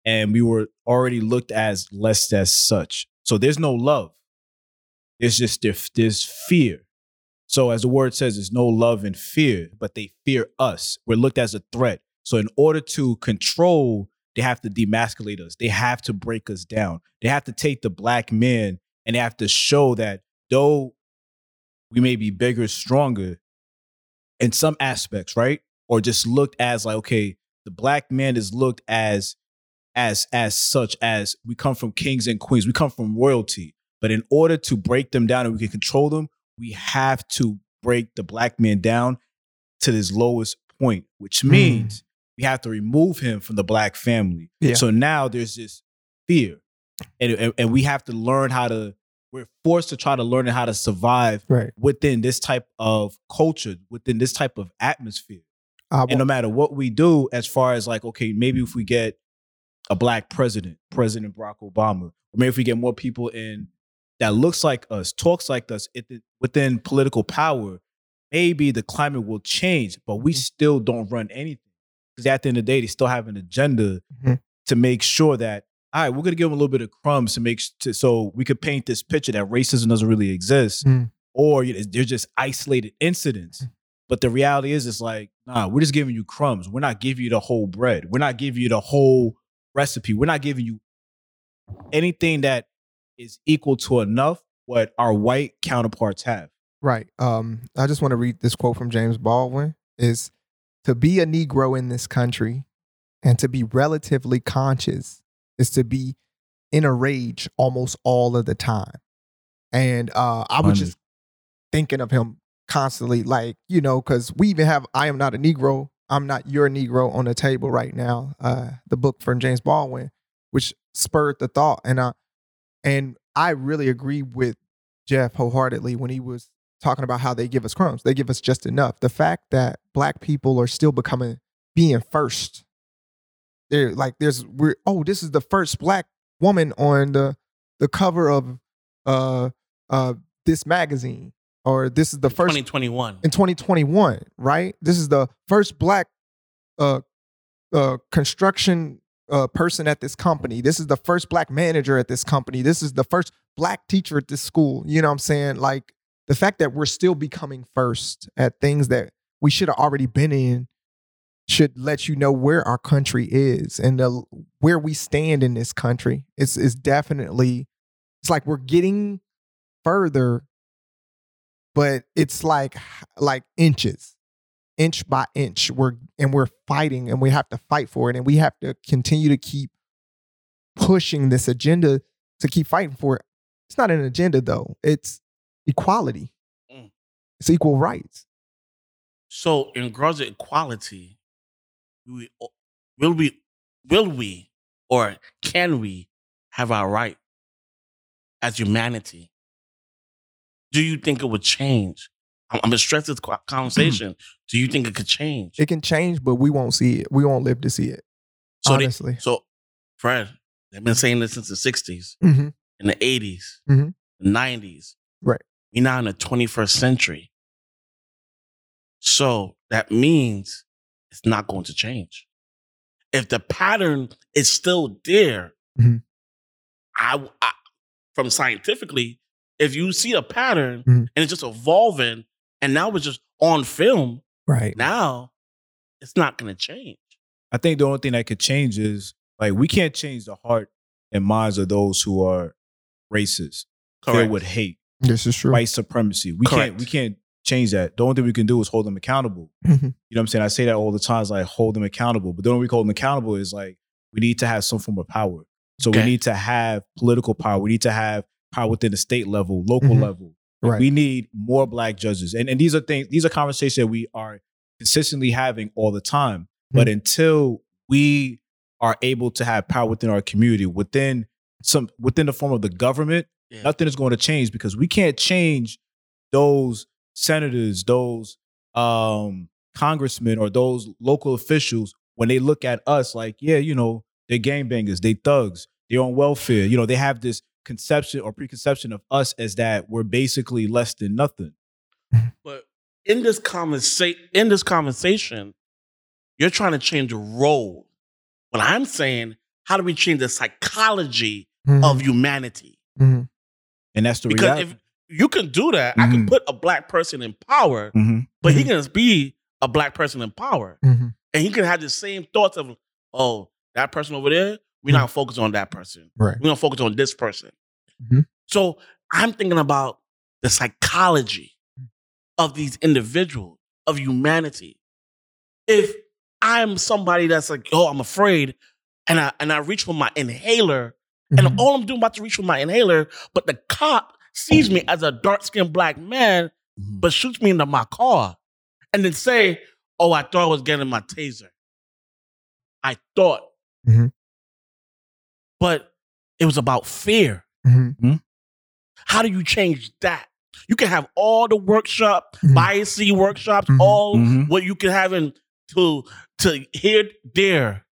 And 0.05 0.33
we 0.33 0.43
were 0.43 0.69
already 0.87 1.21
looked 1.21 1.51
as 1.51 1.89
less 1.93 2.33
as 2.33 2.55
such. 2.55 3.07
So 3.25 3.39
there's 3.39 3.59
no 3.59 3.73
love. 3.75 4.13
There's 5.21 5.39
just 5.39 5.63
there's, 5.63 5.89
there's 5.95 6.25
fear. 6.49 6.85
So 7.47 7.71
as 7.71 7.83
the 7.83 7.89
word 7.89 8.15
says, 8.15 8.37
there's 8.37 8.53
no 8.53 8.67
love 8.67 9.05
and 9.05 9.17
fear, 9.17 9.69
but 9.79 9.95
they 9.95 10.13
fear 10.25 10.49
us. 10.59 10.99
We're 11.07 11.17
looked 11.17 11.39
as 11.39 11.55
a 11.55 11.63
threat. 11.73 12.01
So 12.23 12.39
in 12.39 12.49
order 12.57 12.81
to 12.81 13.17
control, 13.17 14.09
they 14.35 14.43
have 14.43 14.61
to 14.63 14.71
demasculate 14.71 15.41
us. 15.41 15.57
They 15.57 15.69
have 15.69 16.03
to 16.03 16.13
break 16.13 16.51
us 16.51 16.65
down. 16.65 17.01
They 17.23 17.29
have 17.29 17.45
to 17.45 17.53
take 17.53 17.83
the 17.83 17.91
black 17.91 18.33
men 18.33 18.81
and 19.07 19.15
they 19.15 19.21
have 19.21 19.37
to 19.39 19.49
show 19.49 19.95
that 19.97 20.23
though 20.51 20.95
we 21.91 22.01
may 22.01 22.17
be 22.17 22.31
bigger, 22.31 22.67
stronger 22.67 23.41
in 24.41 24.53
some 24.53 24.77
aspects, 24.81 25.37
right? 25.37 25.61
Or 25.89 26.01
just 26.01 26.27
looked 26.27 26.57
as 26.59 26.85
like, 26.85 26.97
okay, 26.97 27.37
the 27.65 27.71
black 27.71 28.11
man 28.11 28.37
is 28.37 28.53
looked 28.53 28.83
as 28.89 29.37
as 29.95 30.27
as 30.33 30.59
such 30.59 30.97
as 31.01 31.37
we 31.47 31.55
come 31.55 31.75
from 31.75 31.93
kings 31.93 32.27
and 32.27 32.41
queens. 32.41 32.67
We 32.67 32.73
come 32.73 32.91
from 32.91 33.17
royalty. 33.17 33.75
But 34.01 34.11
in 34.11 34.25
order 34.31 34.57
to 34.57 34.77
break 34.77 35.13
them 35.13 35.27
down 35.27 35.47
and 35.47 35.55
we 35.55 35.61
can 35.61 35.69
control 35.69 36.11
them, 36.11 36.29
we 36.59 36.73
have 36.73 37.27
to 37.29 37.59
break 37.83 38.15
the 38.15 38.23
black 38.23 38.59
man 38.61 38.81
down 38.81 39.19
to 39.81 39.93
his 39.93 40.13
lowest 40.13 40.57
point, 40.81 41.05
which 41.19 41.41
Hmm. 41.41 41.51
means 41.51 42.05
we 42.39 42.45
have 42.45 42.61
to 42.63 42.71
remove 42.71 43.19
him 43.21 43.41
from 43.41 43.57
the 43.57 43.65
black 43.65 43.97
family. 43.97 44.51
Yeah. 44.61 44.75
So 44.75 44.91
now 44.91 45.29
there's 45.29 45.57
this 45.57 45.83
fear. 46.27 46.61
And, 47.21 47.33
and, 47.33 47.53
and 47.59 47.73
we 47.73 47.83
have 47.83 48.05
to 48.05 48.13
learn 48.13 48.51
how 48.51 48.69
to, 48.69 48.95
we're 49.33 49.49
forced 49.65 49.89
to 49.91 49.97
try 49.97 50.15
to 50.17 50.23
learn 50.23 50.47
how 50.47 50.65
to 50.65 50.75
survive 50.75 51.45
Right. 51.49 51.73
within 51.77 52.21
this 52.21 52.39
type 52.41 52.69
of 52.79 53.19
culture, 53.31 53.77
within 53.91 54.19
this 54.19 54.33
type 54.33 54.59
of 54.59 54.71
atmosphere. 54.81 55.41
I 55.91 56.05
And 56.09 56.19
no 56.19 56.25
matter 56.25 56.49
what 56.49 56.75
we 56.75 56.91
do, 56.91 57.29
as 57.33 57.47
far 57.47 57.75
as 57.75 57.87
like, 57.87 58.05
okay, 58.05 58.33
maybe 58.33 58.61
if 58.63 58.75
we 58.75 58.85
get 58.85 59.19
a 59.91 59.95
black 59.97 60.31
president, 60.31 60.79
President 60.91 61.37
Barack 61.37 61.57
Obama, 61.63 62.07
or 62.07 62.37
maybe 62.37 62.49
if 62.49 62.57
we 62.57 62.65
get 62.65 62.79
more 62.79 62.95
people 62.95 63.29
in 63.29 63.69
that 64.21 64.35
looks 64.35 64.63
like 64.65 64.87
us, 64.91 65.13
talks 65.13 65.49
like 65.49 65.71
us 65.71 65.89
it, 65.95 66.07
within 66.41 66.79
political 66.79 67.25
power, 67.25 67.81
maybe 68.33 68.71
the 68.71 68.83
climate 68.83 69.27
will 69.27 69.41
change, 69.41 69.99
but 70.07 70.17
we 70.17 70.33
still 70.33 70.81
don't 70.81 71.11
run 71.11 71.29
anything. 71.31 71.59
Because 72.17 72.27
at 72.27 72.43
the 72.43 72.49
end 72.49 72.59
of 72.59 72.65
the 72.65 72.73
day, 72.73 72.81
they 72.81 72.87
still 72.87 73.09
have 73.09 73.27
an 73.29 73.37
agenda 73.37 74.01
Mhm. 74.25 74.41
to 74.67 74.77
make 74.77 75.03
sure 75.03 75.37
that, 75.37 75.65
all 75.93 76.03
right, 76.03 76.11
we're 76.11 76.23
gonna 76.23 76.37
give 76.37 76.47
them 76.47 76.53
a 76.53 76.57
little 76.57 76.69
bit 76.69 76.81
of 76.83 76.91
crumbs 77.03 77.35
to 77.35 77.41
make 77.41 77.61
to, 77.81 77.93
so 77.93 78.31
we 78.35 78.45
could 78.45 78.61
paint 78.61 78.87
this 78.87 79.03
picture 79.03 79.33
that 79.33 79.47
racism 79.51 79.89
doesn't 79.89 80.07
really 80.09 80.31
exist, 80.31 80.85
Mm. 80.87 81.11
or 81.35 81.65
you 81.65 81.75
know, 81.75 81.81
they're 81.89 82.05
just 82.05 82.27
isolated 82.37 82.93
incidents. 83.01 83.67
But 84.09 84.21
the 84.21 84.31
reality 84.31 84.73
is, 84.73 84.87
it's 84.87 85.01
like, 85.01 85.31
nah, 85.47 85.67
we're 85.67 85.81
just 85.81 85.95
giving 85.95 86.15
you 86.15 86.25
crumbs. 86.25 86.69
We're 86.69 86.81
not 86.81 87.01
giving 87.01 87.25
you 87.25 87.31
the 87.31 87.41
whole 87.41 87.67
bread. 87.67 88.11
We're 88.11 88.19
not 88.19 88.37
giving 88.37 88.63
you 88.63 88.69
the 88.69 88.81
whole 88.81 89.37
recipe. 89.75 90.13
We're 90.15 90.27
not 90.27 90.43
giving 90.43 90.65
you 90.67 90.79
anything 91.93 92.43
that 92.43 92.67
is 93.19 93.39
equal 93.47 93.77
to 93.77 94.01
enough 94.01 94.43
what 94.67 94.93
our 94.99 95.13
white 95.13 95.55
counterparts 95.63 96.23
have. 96.23 96.51
Right. 96.83 97.09
Um, 97.19 97.63
I 97.77 97.87
just 97.87 98.03
want 98.03 98.13
to 98.13 98.17
read 98.17 98.41
this 98.41 98.57
quote 98.57 98.77
from 98.77 98.91
James 98.91 99.19
Baldwin 99.19 99.75
is 99.99 100.31
to 100.85 100.95
be 100.95 101.21
a 101.21 101.27
Negro 101.27 101.79
in 101.79 101.89
this 101.89 102.07
country 102.07 102.65
and 103.23 103.39
to 103.39 103.49
be 103.49 103.63
relatively 103.63 104.41
conscious 104.41 105.23
is 105.59 105.71
to 105.71 105.85
be 105.85 106.17
in 106.73 106.85
a 106.85 106.93
rage 106.93 107.49
almost 107.57 107.97
all 108.05 108.37
of 108.37 108.45
the 108.45 108.55
time. 108.55 109.01
And 109.73 110.11
uh, 110.15 110.45
I 110.49 110.61
was 110.61 110.79
just 110.79 110.99
thinking 111.73 112.01
of 112.01 112.11
him 112.11 112.39
constantly, 112.69 113.23
like, 113.23 113.57
you 113.69 113.81
know, 113.81 114.01
because 114.01 114.33
we 114.37 114.49
even 114.49 114.67
have 114.67 114.87
I 114.95 115.09
Am 115.09 115.19
Not 115.19 115.35
a 115.35 115.39
Negro, 115.39 115.89
I'm 116.09 116.27
Not 116.27 116.49
Your 116.49 116.69
Negro 116.69 117.13
on 117.15 117.25
the 117.25 117.35
table 117.35 117.71
right 117.71 117.95
now, 117.95 118.35
uh, 118.41 118.71
the 118.89 118.97
book 118.97 119.23
from 119.23 119.41
James 119.41 119.61
Baldwin, 119.61 120.11
which 120.51 120.75
spurred 120.93 121.37
the 121.41 121.49
thought. 121.49 121.81
And 121.85 122.01
I, 122.01 122.13
and 122.85 123.17
I 123.35 123.51
really 123.51 123.89
agree 123.89 124.23
with 124.23 124.57
Jeff 125.09 125.35
wholeheartedly 125.35 125.97
when 125.97 126.11
he 126.11 126.21
was 126.21 126.51
talking 126.81 127.03
about 127.03 127.21
how 127.21 127.35
they 127.35 127.49
give 127.49 127.65
us 127.65 127.75
crumbs. 127.75 128.03
They 128.03 128.15
give 128.15 128.31
us 128.31 128.41
just 128.41 128.67
enough. 128.67 129.01
The 129.01 129.09
fact 129.09 129.51
that 129.51 129.81
black 129.93 130.21
people 130.21 130.61
are 130.61 130.67
still 130.67 130.93
becoming 130.93 131.41
being 131.75 132.03
first. 132.13 132.65
They're 133.71 133.95
like 133.95 134.15
there's 134.21 134.47
we're 134.47 134.77
oh, 134.87 135.03
this 135.03 135.23
is 135.23 135.33
the 135.33 135.41
first 135.41 135.79
black 135.79 136.07
woman 136.41 136.73
on 136.79 137.13
the 137.13 137.37
the 137.81 137.89
cover 137.89 138.31
of 138.31 138.59
uh 139.07 139.51
uh 139.91 140.15
this 140.47 140.67
magazine. 140.67 141.33
Or 141.65 141.89
this 141.89 142.13
is 142.13 142.21
the 142.21 142.29
first 142.29 142.55
2021. 142.55 143.21
in 143.25 143.31
2021, 143.31 144.21
right? 144.37 144.77
This 144.83 144.99
is 144.99 145.09
the 145.09 145.29
first 145.49 145.79
black 145.79 146.09
uh, 146.79 147.01
uh, 147.73 147.97
construction 148.13 149.01
uh, 149.31 149.47
person 149.49 149.89
at 149.89 150.01
this 150.01 150.15
company. 150.15 150.61
This 150.61 150.81
is 150.81 150.87
the 150.87 150.97
first 150.97 151.29
black 151.29 151.51
manager 151.51 151.99
at 151.99 152.09
this 152.09 152.25
company. 152.25 152.63
This 152.63 152.83
is 152.83 152.93
the 152.93 153.05
first 153.05 153.33
black 153.57 153.87
teacher 153.89 154.19
at 154.19 154.29
this 154.29 154.43
school. 154.43 154.85
You 154.87 155.03
know 155.03 155.09
what 155.09 155.13
I'm 155.13 155.19
saying? 155.19 155.57
Like 155.57 155.93
the 156.27 156.35
fact 156.35 156.59
that 156.59 156.73
we're 156.73 156.87
still 156.87 157.15
becoming 157.15 157.65
first 157.75 158.29
at 158.37 158.61
things 158.61 158.89
that 158.89 159.11
we 159.41 159.51
should 159.51 159.69
have 159.69 159.79
already 159.79 160.07
been 160.07 160.33
in 160.33 160.69
should 161.47 161.79
let 161.79 162.09
you 162.09 162.17
know 162.17 162.33
where 162.33 162.67
our 162.67 162.79
country 162.79 163.29
is 163.31 163.79
and 163.79 164.01
the, 164.01 164.23
where 164.61 164.79
we 164.79 164.95
stand 164.95 165.43
in 165.43 165.55
this 165.55 165.73
country. 165.73 166.25
It's, 166.39 166.57
it's 166.57 166.75
definitely, 166.75 167.67
it's 168.23 168.31
like 168.31 168.47
we're 168.47 168.57
getting 168.57 169.21
further 169.85 170.45
but 171.75 172.05
it's 172.15 172.45
like 172.45 172.77
like 173.19 173.43
inches 173.57 174.14
inch 174.77 175.09
by 175.09 175.25
inch 175.35 175.71
we're 175.71 175.93
and 176.19 176.35
we're 176.35 176.49
fighting 176.67 177.09
and 177.11 177.21
we 177.21 177.31
have 177.31 177.49
to 177.49 177.57
fight 177.57 177.89
for 177.89 178.11
it 178.11 178.17
and 178.17 178.27
we 178.27 178.37
have 178.37 178.59
to 178.61 178.75
continue 178.89 179.29
to 179.29 179.37
keep 179.37 179.71
pushing 180.77 181.29
this 181.29 181.47
agenda 181.49 182.01
to 182.41 182.49
keep 182.49 182.67
fighting 182.67 182.97
for 182.97 183.17
it 183.17 183.23
it's 183.69 183.79
not 183.79 183.91
an 183.91 184.01
agenda 184.01 184.41
though 184.41 184.77
it's 184.83 185.21
equality 185.67 186.31
Mm. 186.73 186.91
it's 187.39 187.51
equal 187.51 187.77
rights 187.79 188.27
So, 189.29 189.71
in 189.75 189.83
regards 189.85 190.19
to 190.19 190.27
equality, 190.29 191.19
we, 192.07 192.31
will 192.99 193.13
we, 193.13 193.41
will 193.89 194.07
we, 194.09 194.51
or 194.89 195.17
can 195.43 195.81
we 195.81 196.09
have 196.51 196.71
our 196.71 196.89
right 196.89 197.17
as 198.41 198.59
humanity? 198.59 199.33
Do 200.71 200.81
you 200.83 200.97
think 200.99 201.23
it 201.23 201.27
would 201.27 201.43
change? 201.43 202.11
I'm, 202.51 202.77
stress 202.79 203.07
this 203.07 203.19
conversation. 203.47 204.15
Do 204.49 204.59
you 204.59 204.67
think 204.69 204.87
it 204.87 204.95
could 204.95 205.07
change? 205.07 205.59
it 205.59 205.67
can 205.67 205.81
change 205.81 206.23
but 206.23 206.37
we 206.37 206.51
won't 206.51 206.75
see 206.75 207.01
it 207.01 207.09
we 207.11 207.25
won't 207.25 207.45
live 207.45 207.61
to 207.63 207.71
see 207.71 207.89
it 207.89 208.05
so, 208.65 208.77
they, 208.77 208.85
honestly 208.85 209.17
so, 209.19 209.45
Fred, 209.97 210.29
they've 210.71 210.85
been 210.85 210.95
saying 210.95 211.21
this 211.21 211.33
since 211.33 211.49
the 211.49 211.55
'60s, 211.57 212.17
Mhm. 212.23 212.53
in 212.81 212.87
the 212.87 212.97
'80s, 213.05 213.61
Mhm. 213.69 213.95
the 214.21 214.29
'90s. 214.31 214.95
Right. 215.23 215.41
We're 215.73 215.83
now 215.83 215.99
in 215.99 216.05
the 216.05 216.13
21st 216.13 216.75
century. 216.79 217.31
So 219.01 219.57
that 219.71 219.91
means 219.91 220.65
it's 221.11 221.25
not 221.27 221.47
going 221.47 221.65
to 221.65 221.75
change. 221.75 222.27
If 223.13 223.29
the 223.29 223.41
pattern 223.41 224.09
is 224.35 224.51
still 224.51 225.01
there, 225.05 225.53
Mhm. 225.79 226.03
I, 226.97 227.29
I 227.43 227.53
from 228.15 228.31
scientifically, 228.31 229.21
if 229.59 229.75
you 229.75 229.93
see 229.93 230.13
a 230.13 230.23
pattern 230.23 230.85
Mhm. 230.87 231.07
and 231.15 231.23
it's 231.23 231.31
just 231.31 231.43
evolving, 231.43 232.25
and 232.65 232.75
now 232.75 232.91
it's 232.93 233.05
just 233.05 233.21
on 233.41 233.65
film, 233.65 234.23
right 234.47 234.77
now 234.77 235.31
it's 236.01 236.17
not 236.17 236.39
going 236.39 236.55
to 236.55 236.59
change. 236.59 236.99
I 237.53 237.59
think 237.59 237.79
the 237.79 237.85
only 237.87 237.99
thing 237.99 238.13
that 238.13 238.27
could 238.27 238.41
change 238.41 238.79
is 238.79 239.15
like 239.39 239.53
we 239.55 239.69
can't 239.69 239.95
change 239.95 240.25
the 240.27 240.35
heart 240.45 240.71
and 241.13 241.25
minds 241.25 241.59
of 241.59 241.69
those 241.69 242.03
who 242.03 242.25
are 242.25 242.55
racist, 243.13 243.67
filled 244.05 244.31
with 244.31 244.43
hate, 244.43 244.79
this 245.01 245.27
is 245.27 245.37
true 245.37 245.53
white 245.53 245.69
supremacy. 245.69 246.33
We 246.33 246.47
Correct. 246.47 246.71
can't 246.71 246.79
we 246.81 246.87
can't 246.87 247.17
change 247.45 247.73
that. 247.73 247.97
The 247.97 248.03
only 248.03 248.15
thing 248.15 248.25
we 248.25 248.33
can 248.33 248.47
do 248.47 248.61
is 248.61 248.69
hold 248.69 248.87
them 248.87 248.97
accountable. 248.97 249.51
Mhm. 249.67 249.83
You 249.83 249.89
know 249.89 249.93
what 250.13 250.21
I'm 250.21 250.27
saying? 250.29 250.43
I 250.45 250.49
say 250.49 250.65
that 250.65 250.75
all 250.75 250.91
the 250.93 250.99
time, 250.99 251.21
it's 251.23 251.31
like 251.31 251.45
hold 251.47 251.75
them 251.75 251.83
accountable. 251.83 252.33
But 252.33 252.45
the 252.45 252.51
only 252.51 252.61
way 252.61 252.63
we 252.65 252.69
can 252.69 252.77
hold 252.77 252.87
them 252.87 252.91
accountable 252.91 253.37
is 253.37 253.53
like 253.53 253.77
we 254.13 254.21
need 254.21 254.39
to 254.41 254.47
have 254.47 254.65
some 254.65 254.79
form 254.79 254.99
of 254.99 255.07
power. 255.09 255.45
So 255.81 255.91
Okay. 255.91 256.01
we 256.01 256.07
need 256.07 256.23
to 256.23 256.35
have 256.35 256.85
political 256.99 257.35
power. 257.35 257.59
We 257.61 257.71
need 257.71 257.83
to 257.83 257.93
have 257.93 258.25
power 258.53 258.71
within 258.71 258.93
the 258.93 258.97
state 258.97 259.27
level, 259.27 259.63
local 259.67 259.91
Mhm. 259.97 260.03
level. 260.03 260.33
Right 260.71 260.81
We 260.81 260.91
need 260.91 261.29
more 261.35 261.67
black 261.67 261.97
judges. 261.97 262.35
And 262.35 262.49
and 262.49 262.61
these 262.61 262.75
are 262.75 262.81
things, 262.81 263.09
these 263.09 263.25
are 263.25 263.29
conversations 263.31 263.77
that 263.83 263.87
we 263.89 264.07
are 264.15 264.41
consistently 264.79 265.31
having 265.31 265.71
all 265.75 265.93
the 265.93 266.01
time. 266.01 266.49
But 266.73 266.87
Mhm. 266.89 266.93
until 266.93 267.63
we 267.89 268.41
are 268.81 268.97
able 269.03 269.31
to 269.33 269.45
have 269.45 269.69
power 269.69 269.89
within 269.89 270.11
our 270.11 270.21
community, 270.23 270.67
within 270.67 271.27
some 271.63 271.89
within 271.99 272.27
the 272.27 272.33
form 272.33 272.53
of 272.53 272.63
the 272.63 272.69
government, 272.69 273.27
Yeah. 273.51 273.63
nothing 273.63 273.87
is 273.87 273.97
going 273.97 274.11
to 274.11 274.17
change 274.17 274.51
because 274.53 274.77
we 274.77 274.87
can't 274.89 275.17
change 275.17 275.79
those 276.33 276.87
senators, 277.15 277.85
those 277.85 278.37
um 278.75 279.49
congressmen 279.77 280.39
or 280.39 280.51
those 280.51 280.89
local 281.01 281.35
officials 281.35 281.95
when 282.17 282.29
they 282.29 282.39
look 282.39 282.65
at 282.65 282.81
us 282.87 283.15
like, 283.15 283.37
yeah, 283.41 283.57
you 283.59 283.75
know, 283.75 284.05
they're 284.29 284.39
gangbangers, 284.39 285.01
they 285.01 285.15
thugs, 285.15 285.67
they're 285.91 286.01
on 286.01 286.15
welfare. 286.15 286.65
You 286.67 286.77
know, 286.77 286.87
they 286.87 286.97
have 286.97 287.21
this 287.21 287.43
conception 287.65 288.21
or 288.21 288.33
preconception 288.33 288.93
of 288.93 289.01
us 289.11 289.33
as 289.39 289.55
that 289.57 289.89
we're 289.91 290.03
basically 290.03 290.67
less 290.67 290.95
than 290.95 291.15
nothing. 291.15 291.53
But 292.45 292.65
in 293.07 293.23
this 293.23 293.39
conversation, 293.39 294.21
in 294.33 294.49
this 294.49 294.63
conversation, 294.63 295.55
you're 296.39 296.51
trying 296.51 296.73
to 296.73 296.79
change 296.79 297.11
the 297.11 297.17
role. 297.17 297.87
What 298.51 298.61
I'm 298.63 298.85
saying, 298.85 299.37
how 299.65 299.77
do 299.77 299.83
we 299.83 299.95
change 299.95 300.21
the 300.21 300.29
psychology 300.29 301.49
Mhm. 301.67 301.85
of 301.85 302.01
humanity? 302.03 302.79
Mhm. 303.01 303.29
And 303.95 304.07
that's 304.07 304.21
the 304.21 304.29
Because 304.29 304.45
reality. 304.45 304.71
if 304.73 305.19
you 305.21 305.29
can 305.29 305.51
do 305.51 305.73
that, 305.73 305.95
I 305.99 306.09
can 306.11 306.25
Mhm. 306.27 306.29
put 306.29 306.43
a 306.49 306.53
black 306.53 306.89
person 306.89 307.23
in 307.23 307.35
power, 307.49 307.91
Mhm. 307.95 308.27
but 308.43 308.53
he 308.53 308.63
Mhm. 308.65 308.85
can 308.85 308.93
be 308.93 309.37
a 309.63 309.69
black 309.69 309.95
person 309.95 310.21
in 310.21 310.31
power, 310.31 310.79
and 310.83 311.15
he 311.33 311.51
can 311.51 311.65
have 311.65 311.81
the 311.81 311.89
same 311.91 312.27
thoughts 312.33 312.57
of, 312.57 312.77
oh, 313.13 313.51
that 313.75 313.91
person 313.93 314.15
over 314.15 314.29
there. 314.31 314.59
We're 314.85 314.93
not 314.93 315.11
focused 315.11 315.39
on 315.39 315.53
that 315.53 315.71
person. 315.71 316.11
Right. 316.17 316.37
We're 316.39 316.45
gonna 316.45 316.57
focus 316.57 316.81
on 316.81 316.95
this 316.95 317.15
person. 317.15 317.51
Mhm. 318.03 318.27
So 318.47 318.79
I'm 319.13 319.33
thinking 319.33 319.59
about 319.59 319.99
the 320.43 320.51
psychology 320.51 321.53
of 322.39 322.55
these 322.55 322.77
individuals, 322.77 323.59
of 323.87 323.99
humanity. 323.99 324.79
If 325.67 325.95
I'm 326.43 326.77
somebody 326.77 327.27
that's 327.29 327.49
like, 327.49 327.67
oh, 327.73 327.89
I'm 327.89 328.01
afraid, 328.01 328.55
and 329.09 329.19
I 329.19 329.33
and 329.41 329.53
I 329.53 329.59
reach 329.59 329.85
for 329.85 329.95
my 329.95 330.11
inhaler, 330.17 330.95
Mhm. 331.33 331.47
and 331.49 331.61
all 331.61 331.75
I'm 331.75 331.87
doing 331.87 331.99
about 331.99 332.15
to 332.15 332.23
reach 332.23 332.35
for 332.35 332.43
my 332.43 332.59
inhaler, 332.59 333.09
but 333.33 333.47
the 333.47 333.55
cop 333.71 334.19
sees 334.35 334.69
me 334.71 334.83
as 334.89 335.03
a 335.03 335.13
dark-skinned 335.13 335.73
black 335.73 335.97
man, 335.97 336.51
Mhm. 336.79 337.01
but 337.01 337.13
shoots 337.13 337.41
me 337.41 337.51
into 337.51 337.65
my 337.67 337.85
car, 337.85 338.37
and 338.93 339.03
then 339.05 339.13
say, 339.15 339.63
"Oh, 339.99 340.13
I 340.13 340.23
thought 340.23 340.43
I 340.43 340.47
was 340.47 340.61
getting 340.63 340.89
my 340.89 341.01
taser. 341.01 341.49
I 342.83 342.99
thought, 343.17 343.43
Mhm. 343.89 344.13
But 345.61 345.93
it 346.39 346.45
was 346.47 346.59
about 346.59 346.87
fear. 346.87 347.45
Mhm. 347.67 348.21
How 349.07 349.23
do 349.23 349.29
you 349.29 349.45
change 349.45 349.93
that? 350.01 350.27
You 350.69 350.77
can 350.77 350.89
have 350.89 351.07
all 351.15 351.49
the 351.49 351.57
workshop, 351.57 352.37
Mhm. 352.43 352.55
biasy 352.55 353.13
workshops, 353.13 353.69
Mhm. 353.69 353.81
all 353.81 354.17
Mhm. 354.17 354.49
what 354.49 354.63
you 354.65 354.75
can 354.75 354.91
have 354.91 355.13
in 355.13 355.33
to 355.75 356.05
to 356.39 356.65
here 356.73 357.09
there, 357.35 357.87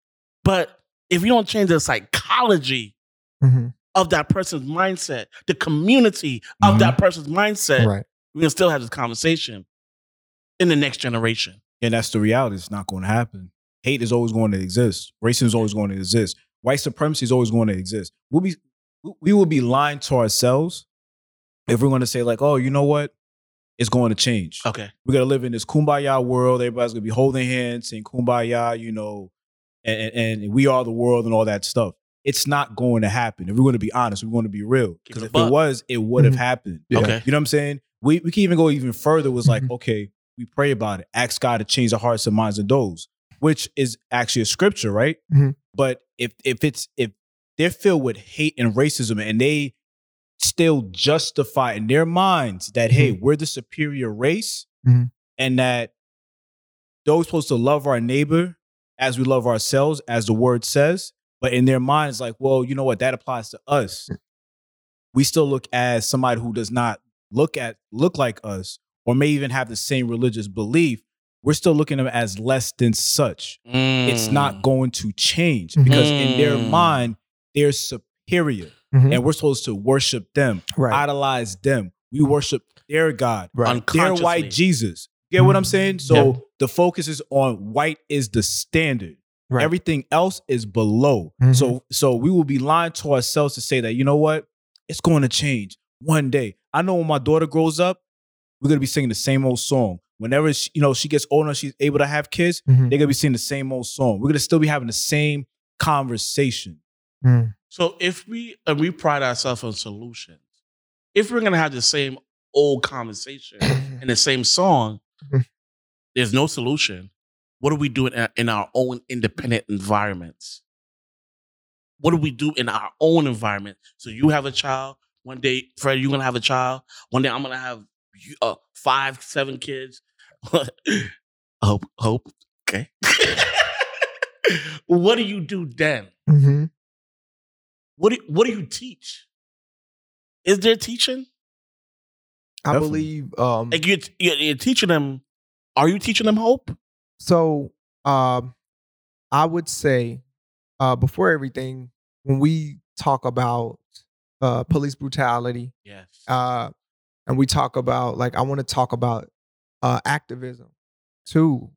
but 0.44 0.80
if 1.10 1.22
you 1.22 1.28
don't 1.28 1.48
change 1.48 1.68
the 1.68 1.80
psychology 1.80 2.94
Mhm. 3.42 3.74
of 3.94 4.10
that 4.10 4.28
person's 4.28 4.68
mindset, 4.68 5.26
the 5.46 5.54
community 5.54 6.42
of 6.62 6.76
Mhm. 6.76 6.78
that 6.80 6.98
person's 6.98 7.26
mindset, 7.28 7.84
Right. 7.84 8.04
we 8.34 8.40
can 8.42 8.50
still 8.50 8.70
have 8.70 8.80
this 8.80 8.90
conversation 8.90 9.66
in 10.60 10.68
the 10.68 10.76
next 10.76 10.98
generation. 10.98 11.60
And 11.82 11.94
that's 11.94 12.10
the 12.10 12.20
reality. 12.20 12.56
It's 12.56 12.70
not 12.70 12.86
going 12.86 13.02
to 13.02 13.08
happen. 13.08 13.50
Hate 13.82 14.02
is 14.02 14.12
always 14.12 14.32
going 14.32 14.50
to 14.52 14.60
exist. 14.60 15.12
Racism 15.22 15.44
is 15.44 15.54
always 15.54 15.74
going 15.74 15.90
to 15.90 15.96
exist. 15.96 16.36
White 16.62 16.80
supremacy 16.80 17.24
is 17.24 17.32
always 17.32 17.50
going 17.50 17.68
to 17.68 17.74
exist. 17.74 18.12
We'll 18.30 18.40
be, 18.40 18.56
we 19.20 19.32
will 19.32 19.46
be 19.46 19.60
lying 19.60 19.98
to 20.00 20.16
ourselves 20.16 20.86
if 21.68 21.80
we're 21.82 21.88
going 21.88 22.00
to 22.00 22.06
say 22.06 22.22
like, 22.22 22.42
oh, 22.42 22.56
you 22.56 22.70
know 22.70 22.82
what? 22.84 23.14
It's 23.78 23.88
going 23.88 24.08
to 24.10 24.16
change. 24.16 24.60
Okay. 24.66 24.90
We're 25.06 25.12
going 25.12 25.22
to 25.22 25.28
live 25.28 25.44
in 25.44 25.52
this 25.52 25.64
kumbaya 25.64 26.24
world. 26.24 26.60
Everybody's 26.60 26.92
going 26.94 27.02
to 27.02 27.08
be 27.08 27.14
holding 27.14 27.46
hands, 27.48 27.88
saying 27.90 28.02
kumbaya, 28.02 28.78
you 28.78 28.90
know, 28.90 29.30
and, 29.84 30.12
and, 30.12 30.42
and 30.42 30.52
we 30.52 30.66
are 30.66 30.82
the 30.82 30.90
world 30.90 31.26
and 31.26 31.32
all 31.34 31.44
that 31.44 31.64
stuff. 31.64 31.94
It's 32.24 32.46
not 32.48 32.74
going 32.74 33.02
to 33.02 33.08
happen. 33.08 33.48
If 33.48 33.54
we're 33.56 33.62
going 33.62 33.74
to 33.74 33.78
be 33.78 33.92
honest, 33.92 34.24
we're 34.24 34.32
going 34.32 34.42
to 34.44 34.48
be 34.50 34.64
real. 34.64 34.96
Because 35.06 35.22
if 35.22 35.30
buck. 35.32 35.48
it 35.48 35.52
was, 35.52 35.84
it 35.88 35.98
would 35.98 36.24
have 36.24 36.34
Mhm. 36.34 36.38
happened. 36.38 36.80
Yeah. 36.88 36.98
Okay. 36.98 37.22
You 37.24 37.30
know 37.30 37.36
what 37.36 37.42
I'm 37.42 37.46
saying? 37.46 37.80
We 38.02 38.18
we 38.18 38.32
can 38.32 38.42
even 38.42 38.56
go 38.56 38.68
even 38.70 38.92
further. 38.92 39.30
Was 39.30 39.46
like, 39.48 39.62
Mhm. 39.62 39.70
okay, 39.76 40.10
we 40.36 40.44
pray 40.44 40.72
about 40.72 41.00
it. 41.00 41.08
Ask 41.14 41.40
God 41.40 41.58
to 41.58 41.64
change 41.64 41.92
the 41.92 41.98
hearts 41.98 42.26
and 42.26 42.34
minds 42.34 42.58
of 42.58 42.66
those, 42.68 43.08
which 43.38 43.68
is 43.76 43.96
actually 44.10 44.42
a 44.42 44.46
scripture, 44.46 44.90
right? 44.90 45.16
Mhm. 45.32 45.54
But 45.78 46.02
if 46.18 46.32
if 46.44 46.62
it's 46.64 46.88
if 46.98 47.12
they're 47.56 47.70
filled 47.70 48.02
with 48.02 48.16
hate 48.18 48.54
and 48.58 48.74
racism 48.74 49.22
and 49.22 49.40
they 49.40 49.74
still 50.40 50.82
justify 50.90 51.72
in 51.72 51.86
their 51.86 52.04
minds 52.04 52.72
that 52.72 52.90
hey, 52.92 53.12
we're 53.12 53.36
the 53.36 53.46
superior 53.46 54.12
race 54.12 54.66
Mhm. 54.86 55.10
and 55.38 55.58
that 55.58 55.94
those 57.06 57.26
supposed 57.26 57.48
to 57.48 57.54
love 57.54 57.86
our 57.86 58.00
neighbor 58.00 58.56
as 58.98 59.18
we 59.18 59.24
love 59.24 59.46
ourselves, 59.46 60.00
as 60.08 60.26
the 60.26 60.34
word 60.34 60.64
says. 60.64 61.12
But 61.40 61.54
in 61.54 61.64
their 61.64 61.80
minds, 61.80 62.20
like, 62.20 62.34
well, 62.40 62.64
you 62.64 62.74
know 62.74 62.84
what? 62.84 62.98
That 62.98 63.14
applies 63.14 63.48
to 63.50 63.60
us. 63.68 64.08
We 65.14 65.24
still 65.24 65.48
look 65.48 65.66
as 65.72 66.08
somebody 66.08 66.40
who 66.40 66.52
does 66.52 66.70
not 66.70 67.00
look 67.30 67.56
at 67.56 67.76
look 67.92 68.18
like 68.18 68.40
us, 68.44 68.78
or 69.06 69.14
may 69.14 69.28
even 69.28 69.50
have 69.52 69.68
the 69.68 69.76
same 69.76 70.08
religious 70.08 70.48
belief. 70.48 71.00
We're 71.48 71.54
still 71.54 71.72
looking 71.74 71.98
at 71.98 72.02
them 72.04 72.12
as 72.12 72.38
less 72.38 72.72
than 72.72 72.92
such. 72.92 73.58
It's 73.64 74.28
not 74.30 74.60
going 74.60 74.90
to 74.90 75.10
change 75.12 75.76
because 75.76 76.10
in 76.10 76.36
their 76.36 76.58
Mm. 76.58 76.68
mind, 76.68 77.16
they're 77.54 77.72
superior, 77.72 78.70
Mhm. 78.94 79.14
and 79.14 79.24
we're 79.24 79.32
supposed 79.32 79.64
to 79.64 79.74
worship 79.74 80.34
them, 80.34 80.60
Right. 80.76 80.92
idolize 80.92 81.56
them. 81.56 81.92
We 82.12 82.20
worship 82.20 82.64
their 82.86 83.12
God, 83.12 83.48
Right. 83.54 83.64
their 83.68 83.74
unconsciously. 83.76 84.22
white 84.24 84.50
Jesus. 84.50 85.08
Get 85.32 85.42
what 85.42 85.56
I'm 85.56 85.64
saying? 85.64 86.00
So 86.00 86.14
Yeah. 86.14 86.32
the 86.58 86.68
focus 86.68 87.08
is 87.08 87.22
on 87.30 87.72
white 87.72 87.96
is 88.10 88.28
the 88.28 88.42
standard. 88.42 89.16
Right. 89.48 89.64
Everything 89.64 90.04
else 90.12 90.42
is 90.48 90.66
below. 90.66 91.32
Mhm. 91.42 91.56
So 91.56 91.82
so 91.90 92.14
we 92.14 92.28
will 92.30 92.44
be 92.44 92.58
lying 92.58 92.92
to 92.92 93.14
ourselves 93.14 93.54
to 93.54 93.62
say 93.62 93.80
that 93.80 93.94
you 93.94 94.04
know 94.04 94.16
what? 94.16 94.46
It's 94.86 95.00
going 95.00 95.22
to 95.22 95.30
change 95.30 95.78
one 96.02 96.28
day. 96.28 96.56
I 96.74 96.82
know 96.82 96.96
when 96.96 97.06
my 97.06 97.18
daughter 97.18 97.46
grows 97.46 97.80
up, 97.80 98.02
we're 98.60 98.68
gonna 98.68 98.80
be 98.80 98.86
singing 98.86 99.08
the 99.08 99.14
same 99.14 99.46
old 99.46 99.60
song. 99.60 100.00
Whenever 100.18 100.52
she, 100.52 100.70
you 100.74 100.82
know 100.82 100.94
she 100.94 101.08
gets 101.08 101.26
older, 101.30 101.54
she's 101.54 101.74
able 101.80 101.98
to 101.98 102.06
have 102.06 102.30
kids. 102.30 102.62
Mhm. 102.68 102.90
They're 102.90 102.98
gonna 102.98 103.06
be 103.08 103.14
singing 103.14 103.32
the 103.32 103.38
same 103.38 103.72
old 103.72 103.86
song. 103.86 104.20
We're 104.20 104.28
gonna 104.28 104.38
still 104.40 104.58
be 104.58 104.66
having 104.66 104.86
the 104.88 104.92
same 104.92 105.46
conversation. 105.78 106.80
Mhm. 107.24 107.54
So 107.68 107.96
if 108.00 108.26
we 108.26 108.56
and 108.66 108.78
we 108.80 108.90
pride 108.90 109.22
ourselves 109.22 109.62
on 109.64 109.72
solutions, 109.72 110.40
if 111.14 111.30
we're 111.30 111.40
gonna 111.40 111.56
have 111.58 111.72
the 111.72 111.82
same 111.82 112.18
old 112.54 112.82
conversation 112.82 113.58
and 114.00 114.10
the 114.10 114.16
same 114.16 114.42
song, 114.44 115.00
Mhm. 115.32 115.44
there's 116.14 116.32
no 116.32 116.46
solution. 116.46 117.10
What 117.60 117.70
do 117.70 117.76
we 117.76 117.88
do 117.88 118.06
in 118.06 118.14
our, 118.14 118.28
in 118.36 118.48
our 118.48 118.70
own 118.74 119.00
independent 119.08 119.64
environments? 119.68 120.62
What 122.00 122.12
do 122.12 122.16
we 122.16 122.30
do 122.30 122.52
in 122.56 122.68
our 122.68 122.90
own 123.00 123.26
environment? 123.26 123.78
So 123.96 124.10
you 124.10 124.28
have 124.28 124.46
a 124.46 124.52
child 124.52 124.96
one 125.24 125.40
day, 125.40 125.68
Fred. 125.76 125.98
You're 126.00 126.10
gonna 126.10 126.22
have 126.24 126.36
a 126.36 126.40
child 126.40 126.82
one 127.10 127.22
day. 127.22 127.28
I'm 127.28 127.42
gonna 127.42 127.58
have 127.58 127.78
you- 127.78 127.86
uh, 128.42 128.54
five, 128.74 129.22
seven 129.22 129.58
kids. 129.58 130.02
hope, 131.62 131.86
hope. 131.98 132.28
Okay. 132.68 132.90
what 134.86 135.16
do 135.16 135.22
you 135.22 135.40
do 135.40 135.66
then? 135.66 136.08
Mhm. 136.28 136.70
What 137.96 138.12
do 138.12 138.18
what 138.28 138.46
do 138.46 138.52
you 138.52 138.64
teach? 138.66 139.26
Is 140.44 140.60
there 140.60 140.76
teaching? 140.76 141.26
I 142.64 142.72
Definitely. 142.72 142.88
believe 142.88 143.38
um 143.38 143.70
Like 143.70 143.86
you're, 143.86 143.98
you're, 144.18 144.34
you're 144.36 144.54
teaching 144.56 144.88
them. 144.88 145.22
Are 145.76 145.88
you 145.88 145.98
teaching 145.98 146.26
them 146.26 146.36
hope? 146.36 146.70
so 147.20 147.72
um 148.04 148.54
I 149.32 149.44
would 149.44 149.68
say 149.68 150.22
uh 150.78 150.94
before 150.96 151.30
everything 151.30 151.90
when 152.22 152.38
we 152.38 152.78
talk 152.98 153.24
about 153.24 153.78
uh 154.40 154.62
police 154.64 154.94
brutality 154.94 155.72
Yes. 155.84 156.06
uh 156.28 156.70
and 157.28 157.38
we 157.38 157.46
talk 157.46 157.76
about 157.76 158.18
like 158.18 158.34
I 158.36 158.42
want 158.42 158.58
to 158.58 158.64
talk 158.74 158.92
about 158.92 159.30
uh 159.82 160.00
activism 160.04 160.70
too 161.26 161.70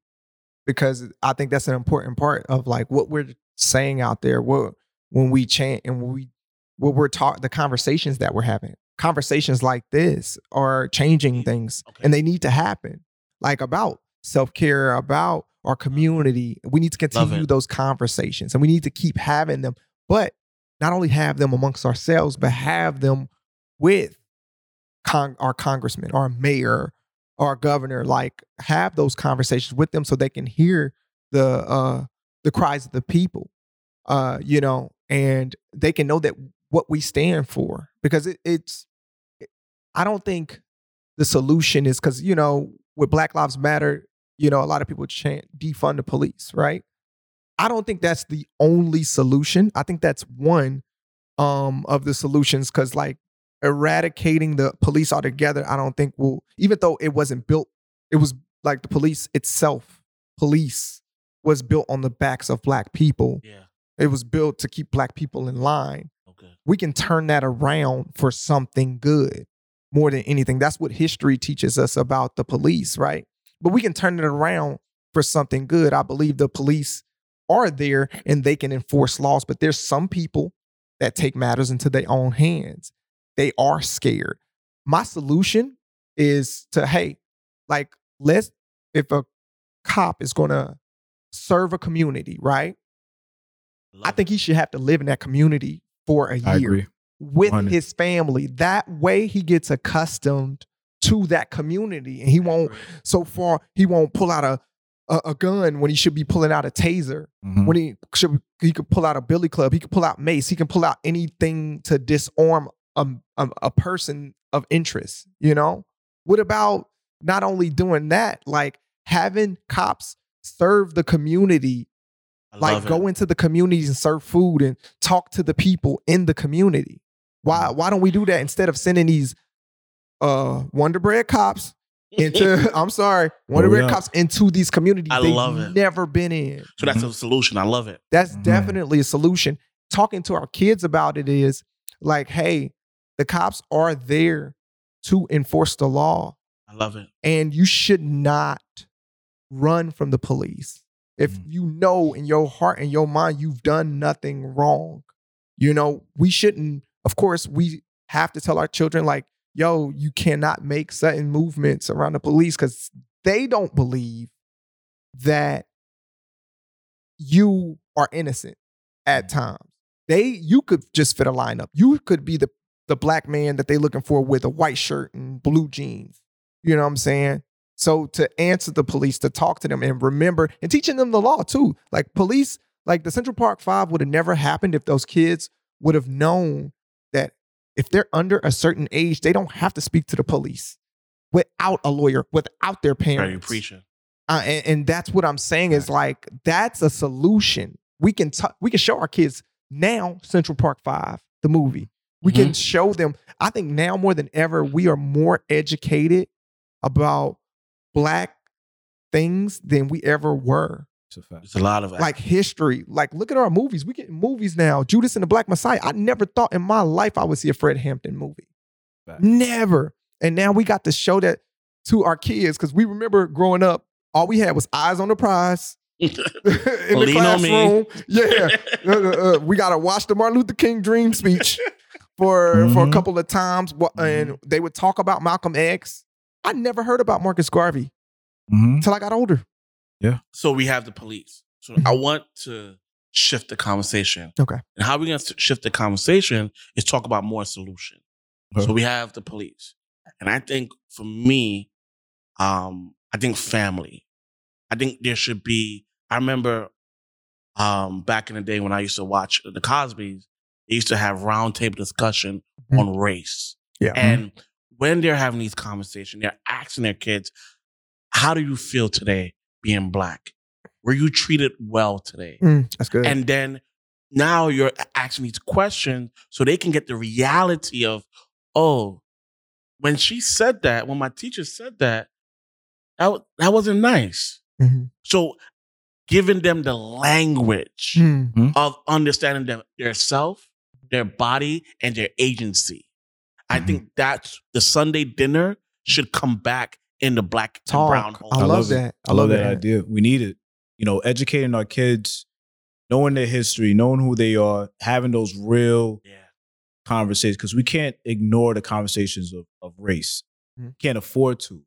because 0.66 1.08
I 1.22 1.34
think 1.34 1.52
that's 1.52 1.68
an 1.68 1.76
important 1.76 2.18
part 2.18 2.46
of 2.50 2.66
like 2.68 2.90
what 2.90 3.10
we're 3.10 3.36
saying 3.58 4.02
out 4.02 4.22
there 4.22 4.42
what 4.42 4.74
when 5.10 5.30
we 5.30 5.46
chant 5.46 5.82
and 5.86 6.02
when 6.02 6.14
we 6.14 6.30
what 6.78 6.96
we're 6.96 7.10
talk 7.10 7.42
the 7.42 7.50
conversations 7.50 8.18
that 8.20 8.34
we're 8.34 8.42
having. 8.42 8.74
Conversations 8.98 9.62
like 9.64 9.84
this 9.92 10.38
are 10.52 10.88
changing 10.88 11.44
things 11.44 11.84
Okay. 11.90 12.02
and 12.04 12.14
they 12.14 12.22
need 12.22 12.42
to 12.44 12.50
happen 12.50 13.04
like 13.42 13.60
about 13.62 14.00
self-care 14.24 14.94
about 14.96 15.46
our 15.66 15.76
community. 15.76 16.60
We 16.64 16.80
need 16.80 16.92
to 16.94 16.98
continue 16.98 17.46
those 17.46 17.68
conversations 17.68 18.54
and 18.54 18.62
we 18.62 18.68
need 18.68 18.84
to 18.84 18.90
keep 18.92 19.18
having 19.18 19.62
them 19.62 19.76
but 20.08 20.34
not 20.80 20.94
only 20.94 21.10
have 21.10 21.38
them 21.38 21.54
amongst 21.54 21.86
ourselves 21.86 22.38
but 22.38 22.52
have 22.52 23.00
them 23.02 23.30
with 23.80 24.18
con- 25.04 25.36
our 25.40 25.54
congressman, 25.54 26.12
our 26.12 26.30
mayor, 26.30 26.94
our 27.40 27.56
governor, 27.56 28.06
like 28.06 28.44
have 28.62 28.96
those 28.96 29.16
conversations 29.16 29.74
with 29.76 29.92
them 29.92 30.04
so 30.04 30.16
they 30.16 30.30
can 30.30 30.46
hear 30.46 30.94
the 31.32 31.46
uh 31.46 32.06
the 32.44 32.52
cries 32.52 32.86
of 32.86 32.92
the 32.92 33.02
people. 33.02 33.50
Uh, 34.08 34.40
you 34.44 34.60
know, 34.60 34.90
and 35.10 35.56
they 35.76 35.92
can 35.94 36.08
know 36.08 36.20
that 36.20 36.34
what 36.70 36.90
we 36.90 37.00
stand 37.00 37.48
for 37.48 37.90
because 38.02 38.26
it, 38.26 38.40
it's 38.44 38.88
I 39.94 40.04
don't 40.04 40.24
think 40.26 40.62
the 41.18 41.26
solution 41.26 41.86
is 41.86 42.00
because 42.00 42.22
you 42.22 42.36
know 42.36 42.72
with 42.96 43.10
Black 43.10 43.36
Lives 43.36 43.58
Matter, 43.58 44.08
you 44.38 44.50
know, 44.50 44.62
a 44.62 44.66
lot 44.66 44.82
of 44.82 44.88
people 44.88 45.06
chant 45.06 45.46
defund 45.58 45.98
the 45.98 46.04
police, 46.04 46.52
right? 46.54 46.84
I 47.58 47.68
don't 47.68 47.86
think 47.86 48.02
that's 48.02 48.24
the 48.26 48.48
only 48.60 49.04
solution. 49.04 49.72
I 49.76 49.84
think 49.84 50.02
that's 50.02 50.24
one 50.24 50.84
um 51.38 51.86
of 51.88 52.06
the 52.06 52.14
solutions 52.14 52.72
because 52.72 52.96
like 52.96 53.18
eradicating 53.64 54.56
the 54.56 54.74
police 54.82 55.14
altogether, 55.14 55.68
I 55.68 55.76
don't 55.76 55.96
think 55.96 56.14
will 56.18 56.44
even 56.58 56.78
though 56.82 56.98
it 57.02 57.14
wasn't 57.14 57.48
built, 57.48 57.68
it 58.12 58.18
was 58.18 58.34
like 58.64 58.82
the 58.82 58.88
police 58.88 59.30
itself, 59.34 60.02
police 60.38 61.02
was 61.44 61.62
built 61.62 61.86
on 61.90 62.02
the 62.02 62.10
backs 62.10 62.50
of 62.50 62.62
black 62.62 62.94
people. 62.94 63.42
Yeah. 63.44 63.64
It 63.98 64.08
was 64.08 64.24
built 64.24 64.60
to 64.60 64.68
keep 64.68 64.92
black 64.92 65.16
people 65.16 65.48
in 65.48 65.56
line. 65.56 66.10
Okay. 66.30 66.52
We 66.66 66.78
can 66.78 66.94
turn 66.94 67.28
that 67.28 67.44
around 67.44 68.12
for 68.16 68.32
something 68.32 68.98
good 69.00 69.46
more 69.92 70.12
than 70.12 70.22
anything. 70.22 70.60
That's 70.60 70.80
what 70.80 70.92
history 70.94 71.38
teaches 71.38 71.78
us 71.78 71.98
about 71.98 72.36
the 72.36 72.44
police, 72.44 72.98
right? 72.98 73.26
But 73.62 73.74
we 73.74 73.82
can 73.82 73.94
turn 73.94 74.18
it 74.18 74.26
around 74.26 74.80
for 75.14 75.22
something 75.22 75.68
good. 75.68 75.94
I 75.94 76.04
believe 76.04 76.38
the 76.38 76.50
police 76.50 77.04
are 77.50 77.70
there 77.70 78.08
and 78.26 78.44
they 78.44 78.56
can 78.56 78.72
enforce 78.72 79.20
laws, 79.20 79.46
but 79.46 79.60
there's 79.60 79.80
some 79.80 80.08
people 80.08 80.54
that 81.00 81.16
take 81.16 81.36
matters 81.36 81.70
into 81.70 81.90
their 81.90 82.06
own 82.08 82.32
hands. 82.32 82.92
They 83.38 83.52
are 83.58 83.82
scared. 83.82 84.40
My 84.86 85.04
solution 85.04 85.78
is 86.18 86.68
to, 86.72 86.86
hey, 86.86 87.18
like, 87.70 87.94
let's, 88.20 88.52
if 88.94 89.12
a 89.12 89.24
cop 89.84 90.22
is 90.22 90.34
going 90.34 90.50
to 90.50 90.78
serve 91.32 91.74
a 91.74 91.78
community, 91.78 92.38
right? 92.42 92.76
Love 93.94 94.08
I 94.08 94.12
think 94.12 94.30
he 94.30 94.38
should 94.38 94.56
have 94.56 94.72
to 94.72 94.78
live 94.78 95.02
in 95.02 95.08
that 95.08 95.20
community 95.20 95.84
for 96.08 96.30
a 96.30 96.38
year 96.38 96.88
with 97.20 97.52
100. 97.52 97.72
his 97.72 97.94
family. 97.94 98.48
That 98.48 98.90
way 98.90 99.28
he 99.28 99.42
gets 99.42 99.70
accustomed 99.70 100.66
to 101.04 101.26
that 101.28 101.52
community 101.52 102.22
and 102.22 102.30
he 102.30 102.40
won't 102.40 102.72
so 103.04 103.24
far 103.24 103.60
he 103.74 103.86
won't 103.86 104.14
pull 104.14 104.32
out 104.32 104.44
a 104.44 104.60
a, 105.10 105.22
a 105.26 105.36
gun 105.36 105.80
when 105.80 105.90
he 105.90 105.96
should 105.96 106.14
be 106.14 106.24
pulling 106.24 106.52
out 106.52 106.64
a 106.64 106.70
taser. 106.70 107.26
Mhm. 107.46 107.66
When 107.66 107.76
he 107.76 107.96
should 108.16 108.40
he 108.62 108.72
could 108.72 108.90
pull 108.90 109.06
out 109.06 109.18
a 109.18 109.22
billy 109.22 109.50
club, 109.50 109.74
he 109.74 109.80
could 109.80 109.92
pull 109.92 110.06
out 110.06 110.20
mace, 110.20 110.48
he 110.48 110.56
can 110.56 110.68
pull 110.68 110.86
out 110.86 110.98
anything 111.04 111.82
to 111.82 112.00
disarm 112.00 112.70
a, 112.96 113.08
a, 113.38 113.50
a 113.64 113.72
person 113.72 114.34
of 114.54 114.66
interest, 114.70 115.28
you 115.40 115.56
know? 115.56 115.86
What 116.26 116.40
about 116.40 116.88
not 117.22 117.44
only 117.44 117.70
doing 117.70 118.10
that, 118.10 118.42
like 118.46 118.80
having 119.06 119.58
cops 119.70 120.16
serve 120.44 120.94
the 120.96 121.04
community 121.04 121.88
I 122.54 122.58
like 122.58 122.86
go 122.86 123.08
into 123.08 123.26
the 123.26 123.36
communities 123.36 123.88
and 123.88 123.96
serve 123.98 124.24
food 124.24 124.62
and 124.62 124.76
talk 125.00 125.30
to 125.32 125.44
the 125.44 125.54
people 125.54 126.02
in 126.06 126.26
the 126.26 126.34
community. 126.34 127.02
Why 127.44 127.68
Mm. 127.70 127.76
why 127.76 127.90
don't 127.90 128.02
we 128.02 128.12
do 128.12 128.26
that 128.26 128.42
instead 128.42 128.68
of 128.70 128.78
sending 128.78 129.06
these 129.06 129.36
uh 130.20 130.64
Wonder 130.74 131.00
Bread 131.00 131.28
cops 131.28 131.74
into 132.12 132.70
I'm 132.76 132.90
sorry, 132.90 133.30
Wonder 133.48 133.68
Oh, 133.68 133.72
Bread 133.72 133.84
yeah. 133.86 133.90
cops 133.90 134.10
into 134.14 134.52
these 134.52 134.70
communities 134.70 135.12
I 135.12 135.22
they've 135.22 135.34
love 135.34 135.58
it. 135.60 135.76
never 135.76 136.06
been 136.06 136.32
in. 136.32 136.64
so 136.78 136.86
that's 136.86 137.04
a 137.04 137.14
solution. 137.14 137.58
I 137.58 137.64
love 137.64 137.88
it. 137.88 138.02
That's 138.12 138.36
Mhm. 138.36 138.44
definitely 138.44 139.00
a 139.00 139.04
solution. 139.04 139.58
Talking 139.90 140.22
to 140.24 140.34
our 140.34 140.48
kids 140.48 140.84
about 140.84 141.18
it 141.18 141.30
is 141.30 141.64
like, 142.02 142.30
hey, 142.30 142.72
the 143.22 143.26
cops 143.26 143.62
are 143.70 143.94
there 143.94 144.56
to 145.04 145.28
enforce 145.30 145.76
the 145.76 145.88
law 145.88 146.36
I 146.68 146.74
love 146.74 146.96
it. 146.96 147.08
and 147.24 147.54
you 147.54 147.66
should 147.66 148.02
not 148.02 148.64
run 149.52 149.92
from 149.92 150.10
the 150.10 150.18
police. 150.18 150.84
If 151.20 151.32
Mm. 151.38 151.44
you 151.54 151.66
know 151.68 152.14
in 152.14 152.26
your 152.26 152.48
heart 152.48 152.80
and 152.80 152.92
your 152.92 153.08
mind 153.08 153.40
you've 153.40 153.62
done 153.62 154.00
nothing 154.00 154.44
wrong, 154.56 155.04
you 155.58 155.72
know, 155.74 156.04
we 156.18 156.32
shouldn't, 156.32 156.84
of 157.06 157.16
course, 157.16 157.48
we 157.48 157.84
have 158.10 158.32
to 158.34 158.42
tell 158.42 158.58
our 158.58 158.68
children, 158.68 159.06
like, 159.06 159.26
yo, 159.54 159.92
you 159.92 160.12
cannot 160.12 160.64
make 160.64 160.92
certain 160.92 161.30
movements 161.30 161.90
around 161.92 162.14
the 162.14 162.20
police 162.20 162.56
because 162.56 162.90
they 163.24 163.46
don't 163.46 163.76
believe 163.76 164.30
that 165.14 165.68
you 167.20 167.78
are 167.96 168.10
innocent 168.12 168.58
at 169.06 169.30
times. 169.30 169.60
They 170.08 170.24
you 170.24 170.62
could 170.62 170.84
just 170.94 171.16
fit 171.18 171.28
a 171.28 171.32
lineup. 171.32 171.68
You 171.74 172.00
could 172.00 172.26
be 172.26 172.38
the 172.38 172.50
the 172.92 172.98
black 172.98 173.26
man 173.26 173.56
that 173.56 173.70
they're 173.70 173.80
looking 173.80 174.02
for 174.02 174.22
with 174.22 174.44
a 174.44 174.50
white 174.50 174.78
shirt 174.78 175.14
and 175.14 175.42
blue 175.42 175.70
jeans. 175.70 176.22
You 176.62 176.76
know 176.76 176.82
what 176.82 176.90
I'm 176.90 176.98
saying? 176.98 177.42
So 177.78 178.08
to 178.08 178.30
answer 178.40 178.70
the 178.70 178.84
police, 178.84 179.18
to 179.20 179.30
talk 179.30 179.62
to 179.62 179.70
them 179.70 179.82
and 179.82 180.02
remember 180.04 180.50
and 180.62 180.70
teaching 180.70 180.98
them 180.98 181.12
the 181.12 181.22
law 181.22 181.42
too. 181.44 181.78
Like 181.94 182.14
police, 182.16 182.60
like 182.86 183.06
the 183.06 183.10
Central 183.10 183.34
Park 183.34 183.62
Five 183.62 183.92
would 183.92 184.02
have 184.02 184.10
never 184.10 184.36
happened 184.36 184.76
if 184.76 184.84
those 184.84 185.06
kids 185.06 185.50
would 185.80 185.96
have 185.96 186.10
known 186.10 186.74
that 187.14 187.32
if 187.78 187.88
they're 187.90 188.10
under 188.12 188.42
a 188.44 188.52
certain 188.52 188.90
age, 188.92 189.22
they 189.22 189.32
don't 189.32 189.54
have 189.54 189.74
to 189.76 189.82
speak 189.82 190.06
to 190.08 190.18
the 190.18 190.24
police 190.26 190.78
without 191.32 191.80
a 191.86 191.92
lawyer, 191.92 192.26
without 192.34 192.82
their 192.82 192.94
parents. 192.94 193.48
preaching. 193.48 193.84
Uh, 194.28 194.42
and, 194.46 194.68
and 194.68 194.88
that's 194.88 195.12
what 195.12 195.24
I'm 195.24 195.38
saying 195.38 195.72
is 195.72 195.90
like 195.90 196.28
that's 196.44 196.82
a 196.82 196.90
solution. 196.90 197.78
We 198.02 198.12
can 198.12 198.32
t- 198.32 198.44
we 198.60 198.70
can 198.70 198.80
show 198.80 199.00
our 199.00 199.08
kids 199.08 199.44
now 199.70 200.18
Central 200.24 200.58
Park 200.58 200.80
Five, 200.84 201.24
the 201.42 201.48
movie. 201.48 201.88
We 202.24 202.32
can 202.32 202.54
show 202.54 202.94
them. 202.94 203.16
I 203.40 203.50
think 203.50 203.72
now 203.72 203.98
more 203.98 204.14
than 204.14 204.30
ever, 204.34 204.64
we 204.64 204.88
are 204.88 204.96
more 204.96 205.44
educated 205.50 206.28
about 206.84 207.38
black 207.94 208.36
things 209.12 209.60
than 209.62 209.88
we 209.88 210.02
ever 210.04 210.34
were. 210.36 210.88
It's 211.10 211.18
a 211.18 211.22
fact. 211.24 211.46
It's 211.46 211.56
a 211.56 211.60
lot 211.60 211.84
of 211.84 211.92
Like 211.92 212.18
history. 212.18 212.86
Like 212.88 213.14
look 213.14 213.32
at 213.32 213.38
our 213.38 213.50
movies. 213.50 213.86
We 213.86 213.94
get 213.94 214.10
movies 214.10 214.56
now. 214.56 214.84
Judas 214.84 215.16
and 215.16 215.24
the 215.24 215.28
Black 215.28 215.50
Messiah. 215.50 215.80
I 215.84 215.92
never 215.92 216.26
thought 216.26 216.54
in 216.54 216.62
my 216.62 216.82
life 216.82 217.18
I 217.18 217.26
would 217.26 217.38
see 217.38 217.50
a 217.50 217.54
Fred 217.54 217.78
Hampton 217.78 218.16
movie. 218.16 218.48
Fact. 219.06 219.22
Never. 219.22 219.94
And 220.22 220.36
now 220.36 220.52
we 220.52 220.64
got 220.64 220.84
to 220.86 220.92
show 220.92 221.20
that 221.20 221.40
to 221.86 222.04
our 222.04 222.16
kids 222.16 222.58
because 222.58 222.74
we 222.74 222.86
remember 222.86 223.28
growing 223.28 223.64
up, 223.64 223.86
all 224.14 224.28
we 224.28 224.40
had 224.40 224.56
was 224.56 224.70
eyes 224.72 225.00
on 225.00 225.10
the 225.10 225.16
prize 225.16 225.76
in 226.00 226.12
the 226.14 226.96
Lean 226.96 227.16
classroom. 227.16 227.86
Yeah. 228.08 228.50
Uh, 228.84 228.92
uh, 228.94 229.36
uh, 229.36 229.40
we 229.40 229.56
got 229.58 229.70
to 229.70 229.78
watch 229.78 230.08
the 230.08 230.16
Martin 230.16 230.40
Luther 230.40 230.56
King 230.56 230.82
dream 230.82 231.14
speech 231.14 231.60
for 232.18 232.70
for 232.74 232.84
a 232.84 232.88
Mhm. 232.88 232.94
couple 232.94 233.18
of 233.18 233.28
times, 233.28 233.74
Wha- 233.74 233.90
and 233.98 234.38
they 234.46 234.60
would 234.60 234.74
talk 234.74 235.00
about 235.00 235.22
Malcolm 235.22 235.56
X. 235.56 236.04
I 236.44 236.54
never 236.54 236.84
heard 236.84 237.02
about 237.02 237.22
Marcus 237.22 237.50
Garvey 237.50 237.92
until 238.50 238.94
I 238.94 239.00
got 239.00 239.14
older. 239.14 239.46
Yeah. 240.00 240.20
So 240.34 240.52
we 240.52 240.66
have 240.66 240.86
the 240.86 240.92
police. 240.92 241.44
So 241.62 241.76
I 241.86 241.92
want 241.94 242.24
to 242.44 242.76
shift 243.12 243.50
the 243.50 243.56
conversation. 243.56 244.34
Okay. 244.40 244.58
And 244.76 244.86
how 244.86 244.98
we're 244.98 245.06
going 245.06 245.20
to 245.20 245.36
shift 245.38 245.62
the 245.64 245.70
conversation 245.70 246.52
is 246.76 246.84
talk 246.84 247.06
about 247.06 247.24
more 247.24 247.46
solution. 247.46 248.00
Okay. 248.56 248.66
So 248.66 248.74
we 248.74 248.82
have 248.82 249.14
the 249.14 249.22
police. 249.22 249.76
And 250.20 250.30
I 250.30 250.40
think 250.40 250.72
for 250.90 251.04
me, 251.06 251.70
um, 252.40 252.96
I 253.14 253.18
think 253.18 253.38
family. 253.38 254.06
I 254.72 254.76
think 254.76 255.00
there 255.02 255.16
should 255.16 255.44
be, 255.44 255.86
I 256.10 256.16
remember 256.16 256.70
um, 257.58 258.02
back 258.02 258.30
in 258.30 258.36
the 258.38 258.42
day 258.42 258.60
when 258.60 258.72
I 258.72 258.80
used 258.80 258.96
to 258.96 259.04
watch 259.04 259.42
the 259.44 259.62
Cosby's, 259.62 260.28
they 260.72 260.76
used 260.76 260.88
to 260.88 260.98
have 260.98 261.18
roundtable 261.20 261.76
discussion 261.76 262.42
Mhm. 262.72 262.80
on 262.80 262.98
race. 262.98 263.58
Yeah. 263.82 263.92
And 263.96 264.32
when 264.78 265.02
they're 265.02 265.18
having 265.18 265.40
these 265.40 265.54
conversations, 265.54 266.22
they're 266.22 266.40
asking 266.48 266.84
their 266.86 266.94
kids, 266.96 267.32
how 268.12 268.34
do 268.34 268.42
you 268.42 268.56
feel 268.56 268.88
today 268.90 269.34
being 269.62 269.92
black? 269.92 270.34
Were 270.84 270.94
you 270.94 271.10
treated 271.10 271.52
well 271.60 272.00
today? 272.00 272.40
Mm, 272.42 272.76
that's 272.78 272.90
good. 272.90 273.06
And 273.06 273.28
then 273.28 273.62
now 274.12 274.48
you're 274.48 274.72
asking 274.96 275.24
these 275.24 275.40
questions 275.40 276.10
so 276.30 276.44
they 276.46 276.58
can 276.58 276.72
get 276.72 276.88
the 276.88 276.96
reality 276.96 277.86
of, 277.86 278.06
oh, 278.56 279.02
when 279.80 279.98
she 279.98 280.22
said 280.22 280.62
that, 280.62 280.88
when 280.88 280.98
my 280.98 281.10
teacher 281.10 281.44
said 281.44 281.80
that, 281.80 282.08
that, 282.98 283.12
wa- 283.12 283.22
that 283.40 283.52
wasn't 283.54 283.82
nice. 283.82 284.42
Mhm. 284.62 284.92
So 285.04 285.36
giving 286.08 286.40
them 286.42 286.64
the 286.64 286.74
language 286.76 287.96
Mm, 287.98 288.54
of 288.56 288.76
understanding 288.88 289.46
them, 289.46 289.64
their 289.78 289.94
self, 289.94 290.50
their 290.92 291.06
body, 291.06 291.64
and 291.82 291.96
their 291.96 292.10
agency. 292.20 292.86
I 293.50 293.60
Mhm. 293.60 293.68
think 293.68 293.90
that's 293.96 294.40
the 294.54 294.62
Sunday 294.62 295.04
dinner 295.04 295.58
should 295.84 296.12
come 296.12 296.38
back 296.38 296.78
in 297.00 297.16
the 297.16 297.24
black 297.24 297.58
and 297.66 297.72
Talk. 297.72 297.90
brown 297.90 298.16
I 298.16 298.18
home. 298.40 298.48
love 298.48 298.50
love 298.50 298.68
that. 298.70 298.96
I 299.08 299.14
love 299.14 299.30
that 299.30 299.46
idea. 299.46 299.84
We 299.88 300.02
need 300.02 300.22
it. 300.22 300.38
You 300.78 300.86
know, 300.86 301.00
educating 301.00 301.56
our 301.56 301.66
kids, 301.66 302.26
knowing 302.90 303.14
their 303.14 303.26
history, 303.26 303.74
knowing 303.74 304.00
who 304.00 304.16
they 304.16 304.36
are, 304.36 304.70
having 304.82 305.12
those 305.12 305.36
real 305.36 306.02
Yeah. 306.06 306.26
conversations 306.86 307.38
because 307.38 307.56
we 307.56 307.64
can't 307.64 307.96
ignore 308.06 308.54
the 308.54 308.62
conversations 308.62 309.34
of, 309.34 309.46
of 309.62 309.74
race. 309.78 310.24
Mhm. 310.60 310.74
Can't 310.80 310.98
afford 310.98 311.40
to. 311.42 311.64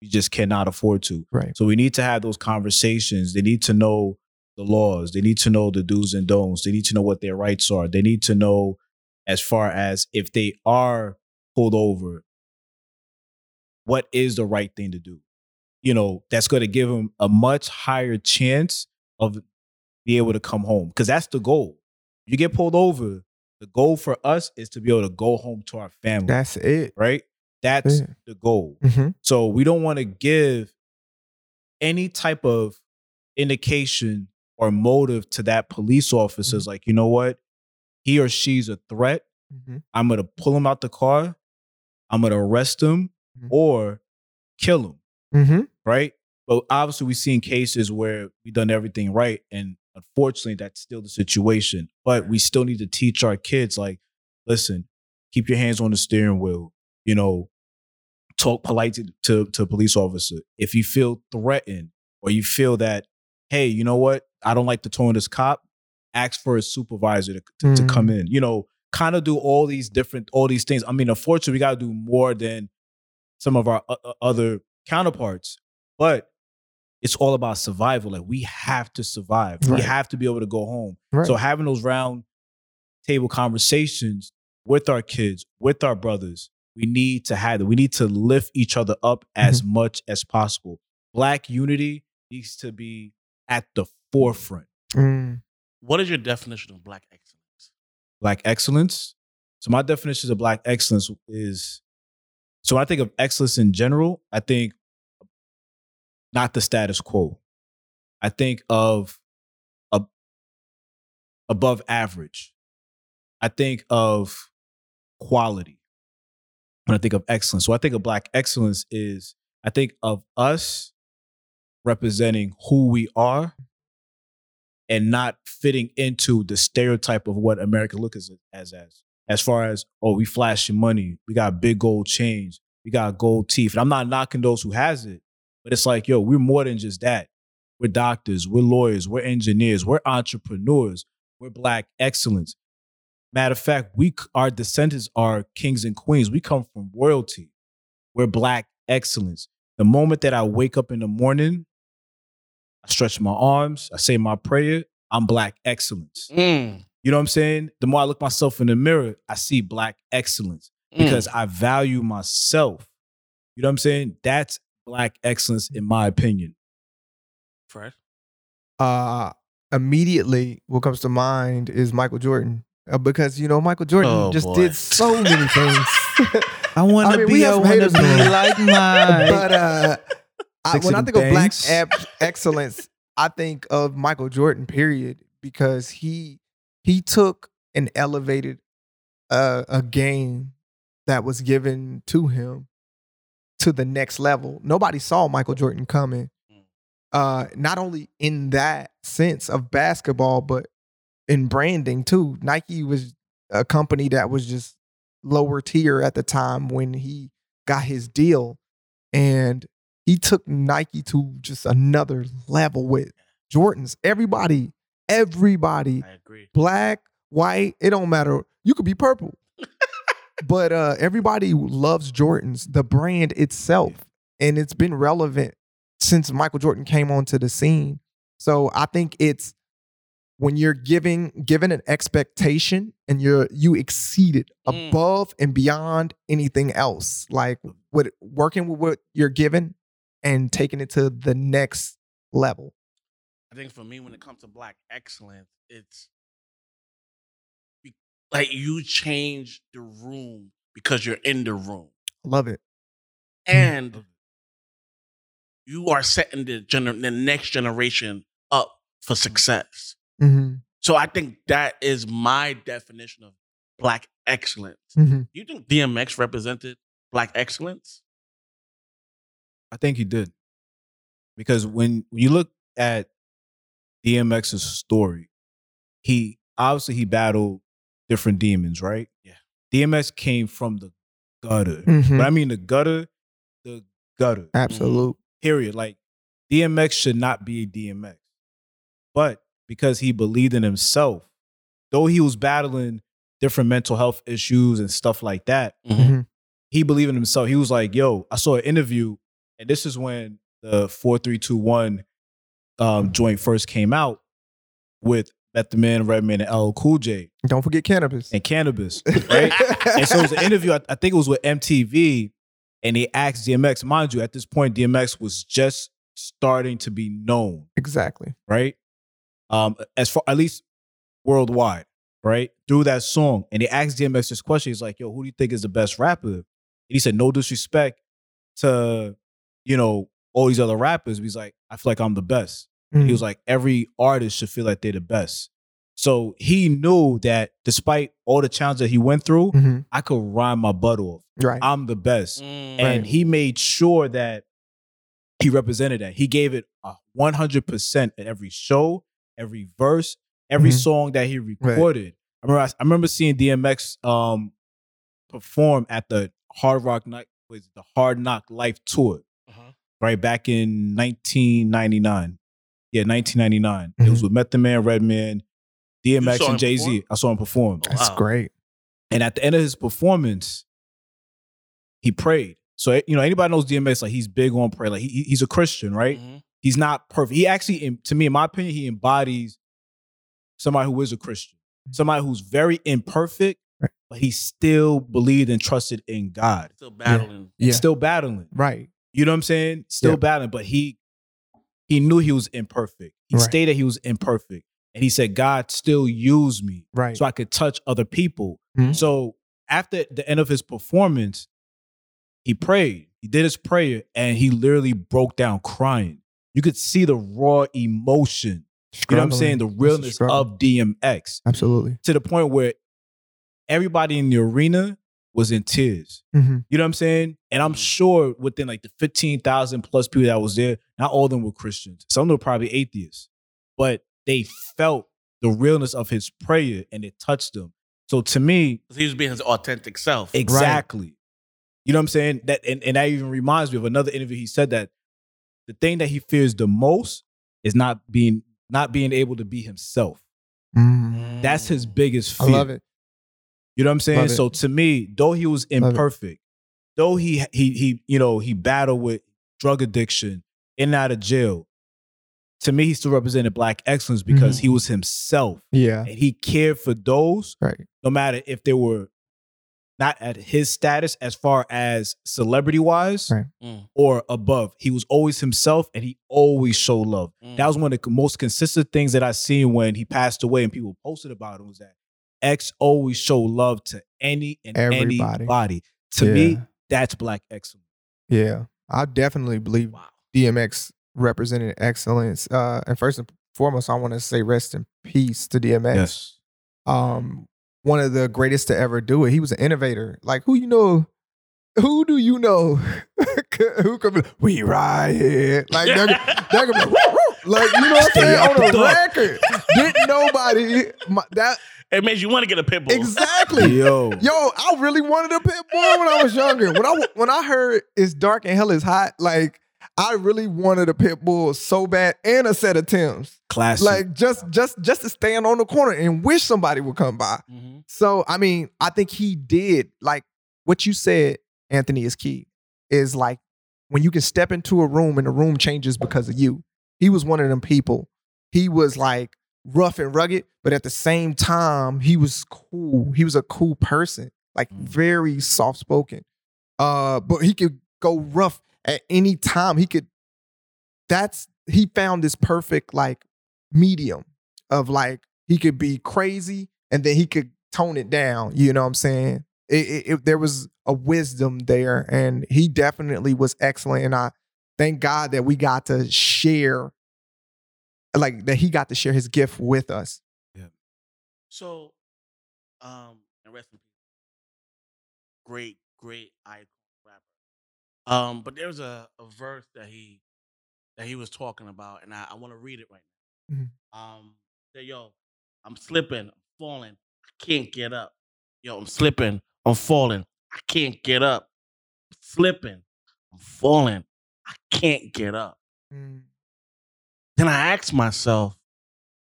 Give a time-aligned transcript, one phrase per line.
[0.00, 1.26] We just cannot afford to.
[1.32, 1.56] Right.
[1.56, 3.34] So we need to have those conversations.
[3.34, 4.18] They need to know
[4.58, 5.12] the laws.
[5.12, 6.64] They need to know the do's and don'ts.
[6.64, 7.86] They need to know what their rights are.
[7.88, 8.76] They need to know
[9.26, 11.16] as far as if they are
[11.54, 12.24] pulled over,
[13.84, 15.20] what is the right thing to do?
[15.80, 18.88] You know, that's going to give them a much higher chance
[19.20, 19.38] of
[20.04, 21.78] be able to come home because that's the goal.
[22.26, 23.22] You get pulled over,
[23.60, 26.56] the goal for us is to be able to go home to our family, That's
[26.56, 26.92] it.
[26.96, 27.22] right?
[27.62, 28.06] That's Yeah.
[28.26, 28.76] the goal.
[28.82, 29.14] Mhm.
[29.22, 30.72] So we don't want to give
[31.80, 32.80] any type of
[33.36, 34.27] indication
[34.58, 37.38] or motive to that police officer is like, you know what?
[38.04, 39.24] He or she's a threat.
[39.54, 39.82] Mhm.
[39.94, 41.36] I'm gonna pull him out the car.
[42.10, 43.48] I'm gonna arrest him Mhm.
[43.50, 44.02] or
[44.58, 44.94] kill him.
[45.34, 45.68] Mhm.
[45.84, 46.12] right?
[46.46, 51.08] But obviously, we've seen cases where we've done everything right, and unfortunately, that's still the
[51.08, 51.88] situation.
[52.04, 54.00] But we still need to teach our kids, like,
[54.46, 54.88] listen,
[55.32, 56.72] keep your hands on the steering wheel.
[57.04, 57.50] You know,
[58.38, 60.36] talk polite to to, to a police officer.
[60.56, 61.90] If you feel threatened
[62.22, 63.06] or you feel that,
[63.50, 65.62] hey, you know what, I don't like the tone of this cop,
[66.14, 67.88] ask for a supervisor to, to, to Mm.
[67.88, 68.26] come in.
[68.28, 70.82] You know, kind of do all these different all these things.
[70.86, 72.68] I mean, unfortunately, we got to do more than
[73.38, 75.58] some of our o- o- other counterparts,
[75.98, 76.30] but
[77.02, 78.10] it's all about survival.
[78.12, 79.58] Like we have to survive.
[79.68, 80.96] We have to be able to go home.
[81.12, 81.26] Right.
[81.26, 82.24] So having those round
[83.06, 84.32] table conversations
[84.64, 87.64] with our kids, with our brothers, we need to have it.
[87.64, 89.72] We need to lift each other up as Mm-hmm.
[89.74, 90.80] much as possible.
[91.14, 93.12] Black unity needs to be
[93.48, 94.66] at the forefront.
[94.94, 95.42] Mm.
[95.80, 97.72] What is your definition of black excellence?
[98.20, 99.14] Black excellence.
[99.60, 101.82] So my definition of black excellence is
[102.62, 104.74] so when I think of excellence in general, I think
[106.32, 107.38] not the status quo.
[108.20, 109.18] I think of
[109.92, 110.02] a,
[111.48, 112.52] above average.
[113.40, 114.50] I think of
[115.20, 115.78] quality
[116.86, 117.64] when I think of excellence.
[117.64, 120.92] So I think of black excellence is I think of us
[121.84, 123.54] representing who we are
[124.88, 128.16] and not fitting into the stereotype of what America looks
[128.52, 132.90] as as as far as oh we flashing money, we got big gold chains, we
[132.90, 133.72] got gold teeth.
[133.72, 135.20] And I'm not knocking those who has it,
[135.64, 137.28] but it's like yo, we're more than just that.
[137.80, 141.06] We're doctors, we're lawyers, we're engineers, we're entrepreneurs,
[141.38, 142.56] we're black excellence.
[143.32, 146.30] Matter of fact, we our descendants are kings and queens.
[146.30, 147.50] We come from royalty.
[148.14, 149.48] We're black excellence.
[149.76, 151.66] The moment that I wake up in the morning,
[152.84, 156.28] I stretch my arms, I say my prayer, I'm black excellence.
[156.32, 157.70] Mm, You know what I'm saying?
[157.80, 160.98] The more I look myself in the mirror, I see black excellence mm.
[160.98, 162.86] because I value myself.
[163.56, 164.16] You know what I'm saying?
[164.22, 166.54] That's black excellence in my opinion.
[167.68, 167.92] Fred.
[168.78, 169.32] uh
[169.72, 172.64] immediately what comes to mind is Michael Jordan.
[172.90, 174.54] Uh, because you know Michael Jordan Oh, just boy.
[174.54, 175.78] did so many things.
[176.76, 178.30] I want I mean, we have some haters, man.
[178.32, 179.96] like but uh
[180.74, 185.18] I, when I think them of black ab- excellence, I think of Michael Jordan period
[185.42, 186.40] because he
[186.84, 188.58] he took and elevated
[189.30, 190.52] a, a game
[191.06, 192.68] that was given to him
[193.58, 194.60] to the next level.
[194.62, 196.30] Nobody saw Michael Jordan coming.
[196.52, 196.62] Mm.
[197.12, 200.66] Uh, not only in that sense of basketball, but
[201.26, 202.38] in branding too.
[202.40, 203.14] Nike was
[203.50, 204.76] a company that was just
[205.22, 207.30] lower tier at the time when he
[207.66, 208.58] got his deal.
[209.12, 209.66] And
[210.08, 213.12] he took Nike to just another level with
[213.54, 213.94] Jordans.
[214.02, 214.72] Everybody,
[215.08, 216.48] everybody, I agree.
[216.54, 218.42] black, white, it don't matter.
[218.64, 219.36] You could be purple.
[220.46, 223.92] but uh everybody loves Jordans, the brand itself.
[224.40, 225.54] And it's been relevant
[226.00, 228.00] since Michael Jordan came onto the scene.
[228.38, 229.52] So I think it's
[230.38, 234.90] when you're giving given an expectation and you're you exceed it Mm.
[234.90, 237.26] above and beyond anything else.
[237.30, 237.58] Like
[237.90, 239.74] what working with what you're given
[240.22, 241.96] and taking it to the next
[242.32, 242.74] level.
[243.52, 246.08] I think for me, when it comes to black excellence, it's
[248.32, 251.88] like you change the room because you're in the room,
[252.24, 252.60] Love it.
[253.46, 254.04] and
[255.66, 259.96] you are setting the gener- the next generation up for success.
[260.20, 263.32] hmm So I think that is my definition of
[263.78, 264.78] black excellence.
[264.94, 266.76] hmm You think DMX represented
[267.12, 268.02] black excellence?
[269.72, 270.32] I think he did.
[271.36, 273.08] Because when, when you look at
[274.06, 275.30] DMX's story,
[276.02, 277.60] he obviously he battled
[278.08, 279.08] different demons, right?
[279.24, 279.34] Yeah.
[279.72, 280.92] DMX came from the
[281.42, 281.82] gutter.
[281.82, 282.18] Mhm.
[282.18, 283.06] But I mean the gutter,
[283.64, 283.84] the
[284.18, 284.48] gutter.
[284.54, 285.16] Absolute.
[285.42, 285.74] Period.
[285.74, 285.96] Like
[286.52, 288.16] DMX should not be a DMX.
[289.14, 291.22] But because he believed in himself,
[291.92, 293.02] though he was battling
[293.40, 296.26] different mental health issues and stuff like that, Mhm.
[296.70, 297.48] he believed in himself.
[297.48, 299.16] He was like, yo, I saw an interview,
[299.58, 302.04] and this is when the 4321
[302.78, 304.20] um, joint first came out
[305.02, 308.32] with Method Man, Redman, and LL Cool J Don't forget Canibus.
[308.32, 309.52] and Canibus, right?
[309.96, 312.32] and so it was an interview, I, I think it was with MTV,
[312.82, 317.08] and they asked DMX, mind you, at this point, DMX was just starting to be
[317.08, 318.34] known, exactly.
[318.46, 318.76] right?
[319.50, 320.62] Um, as far at least
[321.24, 321.86] worldwide,
[322.22, 322.50] right?
[322.66, 323.44] Through that song.
[323.50, 324.70] And they asked DMX this question.
[324.70, 326.28] He's like, yo, who do you think is the best rapper?
[326.28, 326.44] And
[326.88, 328.00] he said, no disrespect
[328.56, 329.16] to,
[329.68, 331.18] you know, all these other rappers.
[331.18, 332.68] He's like, I feel like I'm the best.
[332.94, 333.04] Mm.
[333.06, 335.50] He was like, every artist should feel like they're the best.
[335.94, 339.84] So he knew that despite all the challenges that he went through, Mhm.
[339.92, 341.22] I could rhyme my butt off.
[341.42, 341.58] right.
[341.62, 342.40] I'm the best.
[342.42, 342.80] Mm.
[342.80, 344.44] And he made sure that
[345.40, 346.14] he represented that.
[346.14, 349.04] He gave it a 100% at every show,
[349.36, 350.16] every verse,
[350.50, 350.78] every Mhm.
[350.82, 352.14] song that he recorded.
[352.42, 354.52] I remember I, remember seeing DMX um
[355.28, 359.22] perform at the Hard Rock Night was the Hard Knock Life tour.
[360.00, 362.38] Right back in 1999.
[362.92, 363.94] Yeah, 1999.
[363.98, 364.22] It was Mhm.
[364.24, 365.42] with Method Man, Redman,
[366.04, 367.04] DMX, and Jay Z.
[367.10, 367.80] I saw him perform.
[367.86, 368.16] Oh, That's wow.
[368.16, 368.52] great.
[369.10, 370.64] And at the end of his performance,
[372.00, 372.56] he prayed.
[372.76, 374.90] So you know, anybody knows DMX, like he's big on prayer.
[374.90, 376.18] Like he, he's a Christian, right?
[376.18, 376.42] Mhm.
[376.60, 377.36] He's not perfect.
[377.36, 379.58] He actually, in- to me, in my opinion, he embodies
[380.58, 381.58] somebody who is a Christian,
[381.90, 383.60] somebody who's very imperfect,
[384.10, 386.70] but he still believed and trusted in God.
[386.76, 387.50] Still battling.
[387.58, 387.72] Yeah.
[387.72, 388.48] Still battling.
[388.52, 388.88] Right.
[389.12, 389.84] You know what I'm saying?
[389.88, 390.16] Still Yeah.
[390.16, 390.98] battling, but he
[391.88, 393.14] he knew he was imperfect.
[393.28, 393.42] He Right.
[393.42, 397.16] stated he was imperfect, and he said, "God still used me Right.
[397.16, 398.94] so I could touch other people." Mhm.
[398.94, 399.36] So
[399.70, 401.48] after the end of his performance,
[402.44, 403.06] he prayed.
[403.22, 406.20] He did his prayer, and he literally broke down crying.
[406.54, 408.66] You could see the raw emotion.
[409.10, 409.58] You know what I'm saying?
[409.58, 409.80] The Struggling.
[409.88, 411.96] Realness of DMX Absolutely.
[412.04, 412.74] to the point where
[413.68, 414.98] everybody in the arena
[415.34, 416.22] was in tears.
[416.34, 416.64] Mhm.
[416.68, 417.36] You know what I'm saying?
[417.50, 421.30] And I'm sure within like the 15,000 plus people that was there, not all of
[421.30, 422.04] them were Christians.
[422.08, 423.28] Some of them were probably atheists,
[423.76, 424.44] but they
[424.76, 425.06] felt
[425.42, 427.72] the realness of his prayer and it touched them.
[428.08, 430.34] So to me, He was being his authentic self.
[430.34, 431.14] exactly.
[431.84, 432.40] You know what I'm saying?
[432.44, 434.36] That and, and that even reminds me of another interview.
[434.36, 434.90] He said that
[435.66, 437.24] the thing that he fears the most
[437.62, 440.20] is not being not being able to be himself.
[440.76, 441.40] Mm.
[441.42, 442.52] That's his biggest I fear.
[442.54, 442.82] love it.
[443.78, 444.28] You know what I'm saying?
[444.28, 446.40] So to me, though he was imperfect,
[446.96, 449.22] though he he he you know he battled with
[449.60, 450.42] drug addiction
[450.76, 451.66] in and out of jail,
[452.62, 454.60] to me he still represented black excellence because Mhm.
[454.62, 456.00] he was himself Yeah.
[456.00, 457.80] and he cared for those Right.
[458.02, 459.08] no matter if they were
[460.00, 463.46] not at his status as far as celebrity wise Right.
[463.62, 464.72] Mm, or above.
[464.78, 467.32] He was always himself and he always showed love.
[467.44, 467.56] mm.
[467.56, 470.62] That was one of the most consistent things that I seen when he passed away
[470.62, 471.94] and people posted about him was that
[472.42, 475.20] X always show love to any and Everybody.
[475.40, 475.82] anybody.
[476.16, 476.32] To Yeah.
[476.32, 476.58] me,
[476.90, 477.86] that's black excellence.
[478.28, 478.64] Yeah.
[478.90, 480.04] I definitely believe wow.
[480.34, 482.46] DMX represented excellence.
[482.50, 486.34] Uh, and first and foremost, I want to say rest in peace to DMX.
[486.86, 487.46] Um,
[487.82, 489.30] one of the greatest to ever do it.
[489.30, 490.18] He was an innovator.
[490.22, 491.06] Like who you know,
[491.78, 492.76] who do you know
[493.82, 495.66] who could be we ride?
[495.70, 496.06] Like they're,
[496.50, 496.92] they're gonna be
[497.48, 498.50] like, "Woo, woo." like you know what I'm saying?
[498.50, 499.40] On a the- record.
[499.74, 501.58] Didn't nobody my, that
[501.90, 502.96] It made you want to get a pit bull.
[502.96, 503.66] exactly.
[503.78, 504.10] Yo.
[504.20, 506.72] Yo, I really wanted a pit bull when I was younger.
[506.72, 509.60] When I when I heard it's dark and hell is hot, like
[509.96, 513.40] I really wanted a pit bull so bad and a set of Tims.
[513.48, 513.84] Classic.
[513.86, 517.40] Like just just just to stand on the corner and wish somebody would come by.
[517.50, 517.82] Mhm.
[517.88, 520.24] So I mean, I think he did like
[520.64, 521.38] what you said,
[521.70, 522.46] Anthony, is key.
[522.90, 523.38] Is like
[523.88, 526.62] when you can step into a room and the room changes because of you.
[527.00, 528.08] He was one of them people.
[528.52, 533.12] He was like rough and rugged, but at the same time, he was cool.
[533.12, 534.88] He was a cool person, like Mm.
[534.88, 536.24] very soft spoken.
[536.78, 539.76] Uh, but he could go rough at any time.
[539.76, 540.06] He could.
[541.08, 543.24] That's he found this perfect like
[543.72, 544.24] medium
[544.70, 548.52] of like he could be crazy and then he could tone it down.
[548.56, 549.44] You know what I'm saying?
[549.68, 554.04] It, it, it- there was a wisdom there, and he definitely was excellent.
[554.06, 554.30] And I
[554.78, 556.90] thank God that we got to share,
[558.16, 560.20] like that he got to share his gift with us.
[560.54, 560.66] Yeah.
[561.48, 561.92] So,
[562.80, 563.84] um, and rest in peace.
[565.44, 566.66] Great, great icon
[567.04, 568.14] rapper.
[568.14, 570.20] Um, but there's a, a verse that he
[570.96, 573.00] that he was talking about, and I, I want to read it right
[573.50, 573.56] now.
[573.56, 573.68] Mhm.
[573.92, 574.34] Um,
[574.74, 575.12] say, yo,
[575.64, 578.12] I'm slipping, I'm falling, I can't get up.
[578.62, 581.48] Yo, I'm slipping, I'm falling, I can't get up.
[582.20, 582.82] Slipping,
[583.32, 584.04] I'm falling,
[584.48, 585.58] I can't get up.
[585.90, 588.56] Then I asked myself,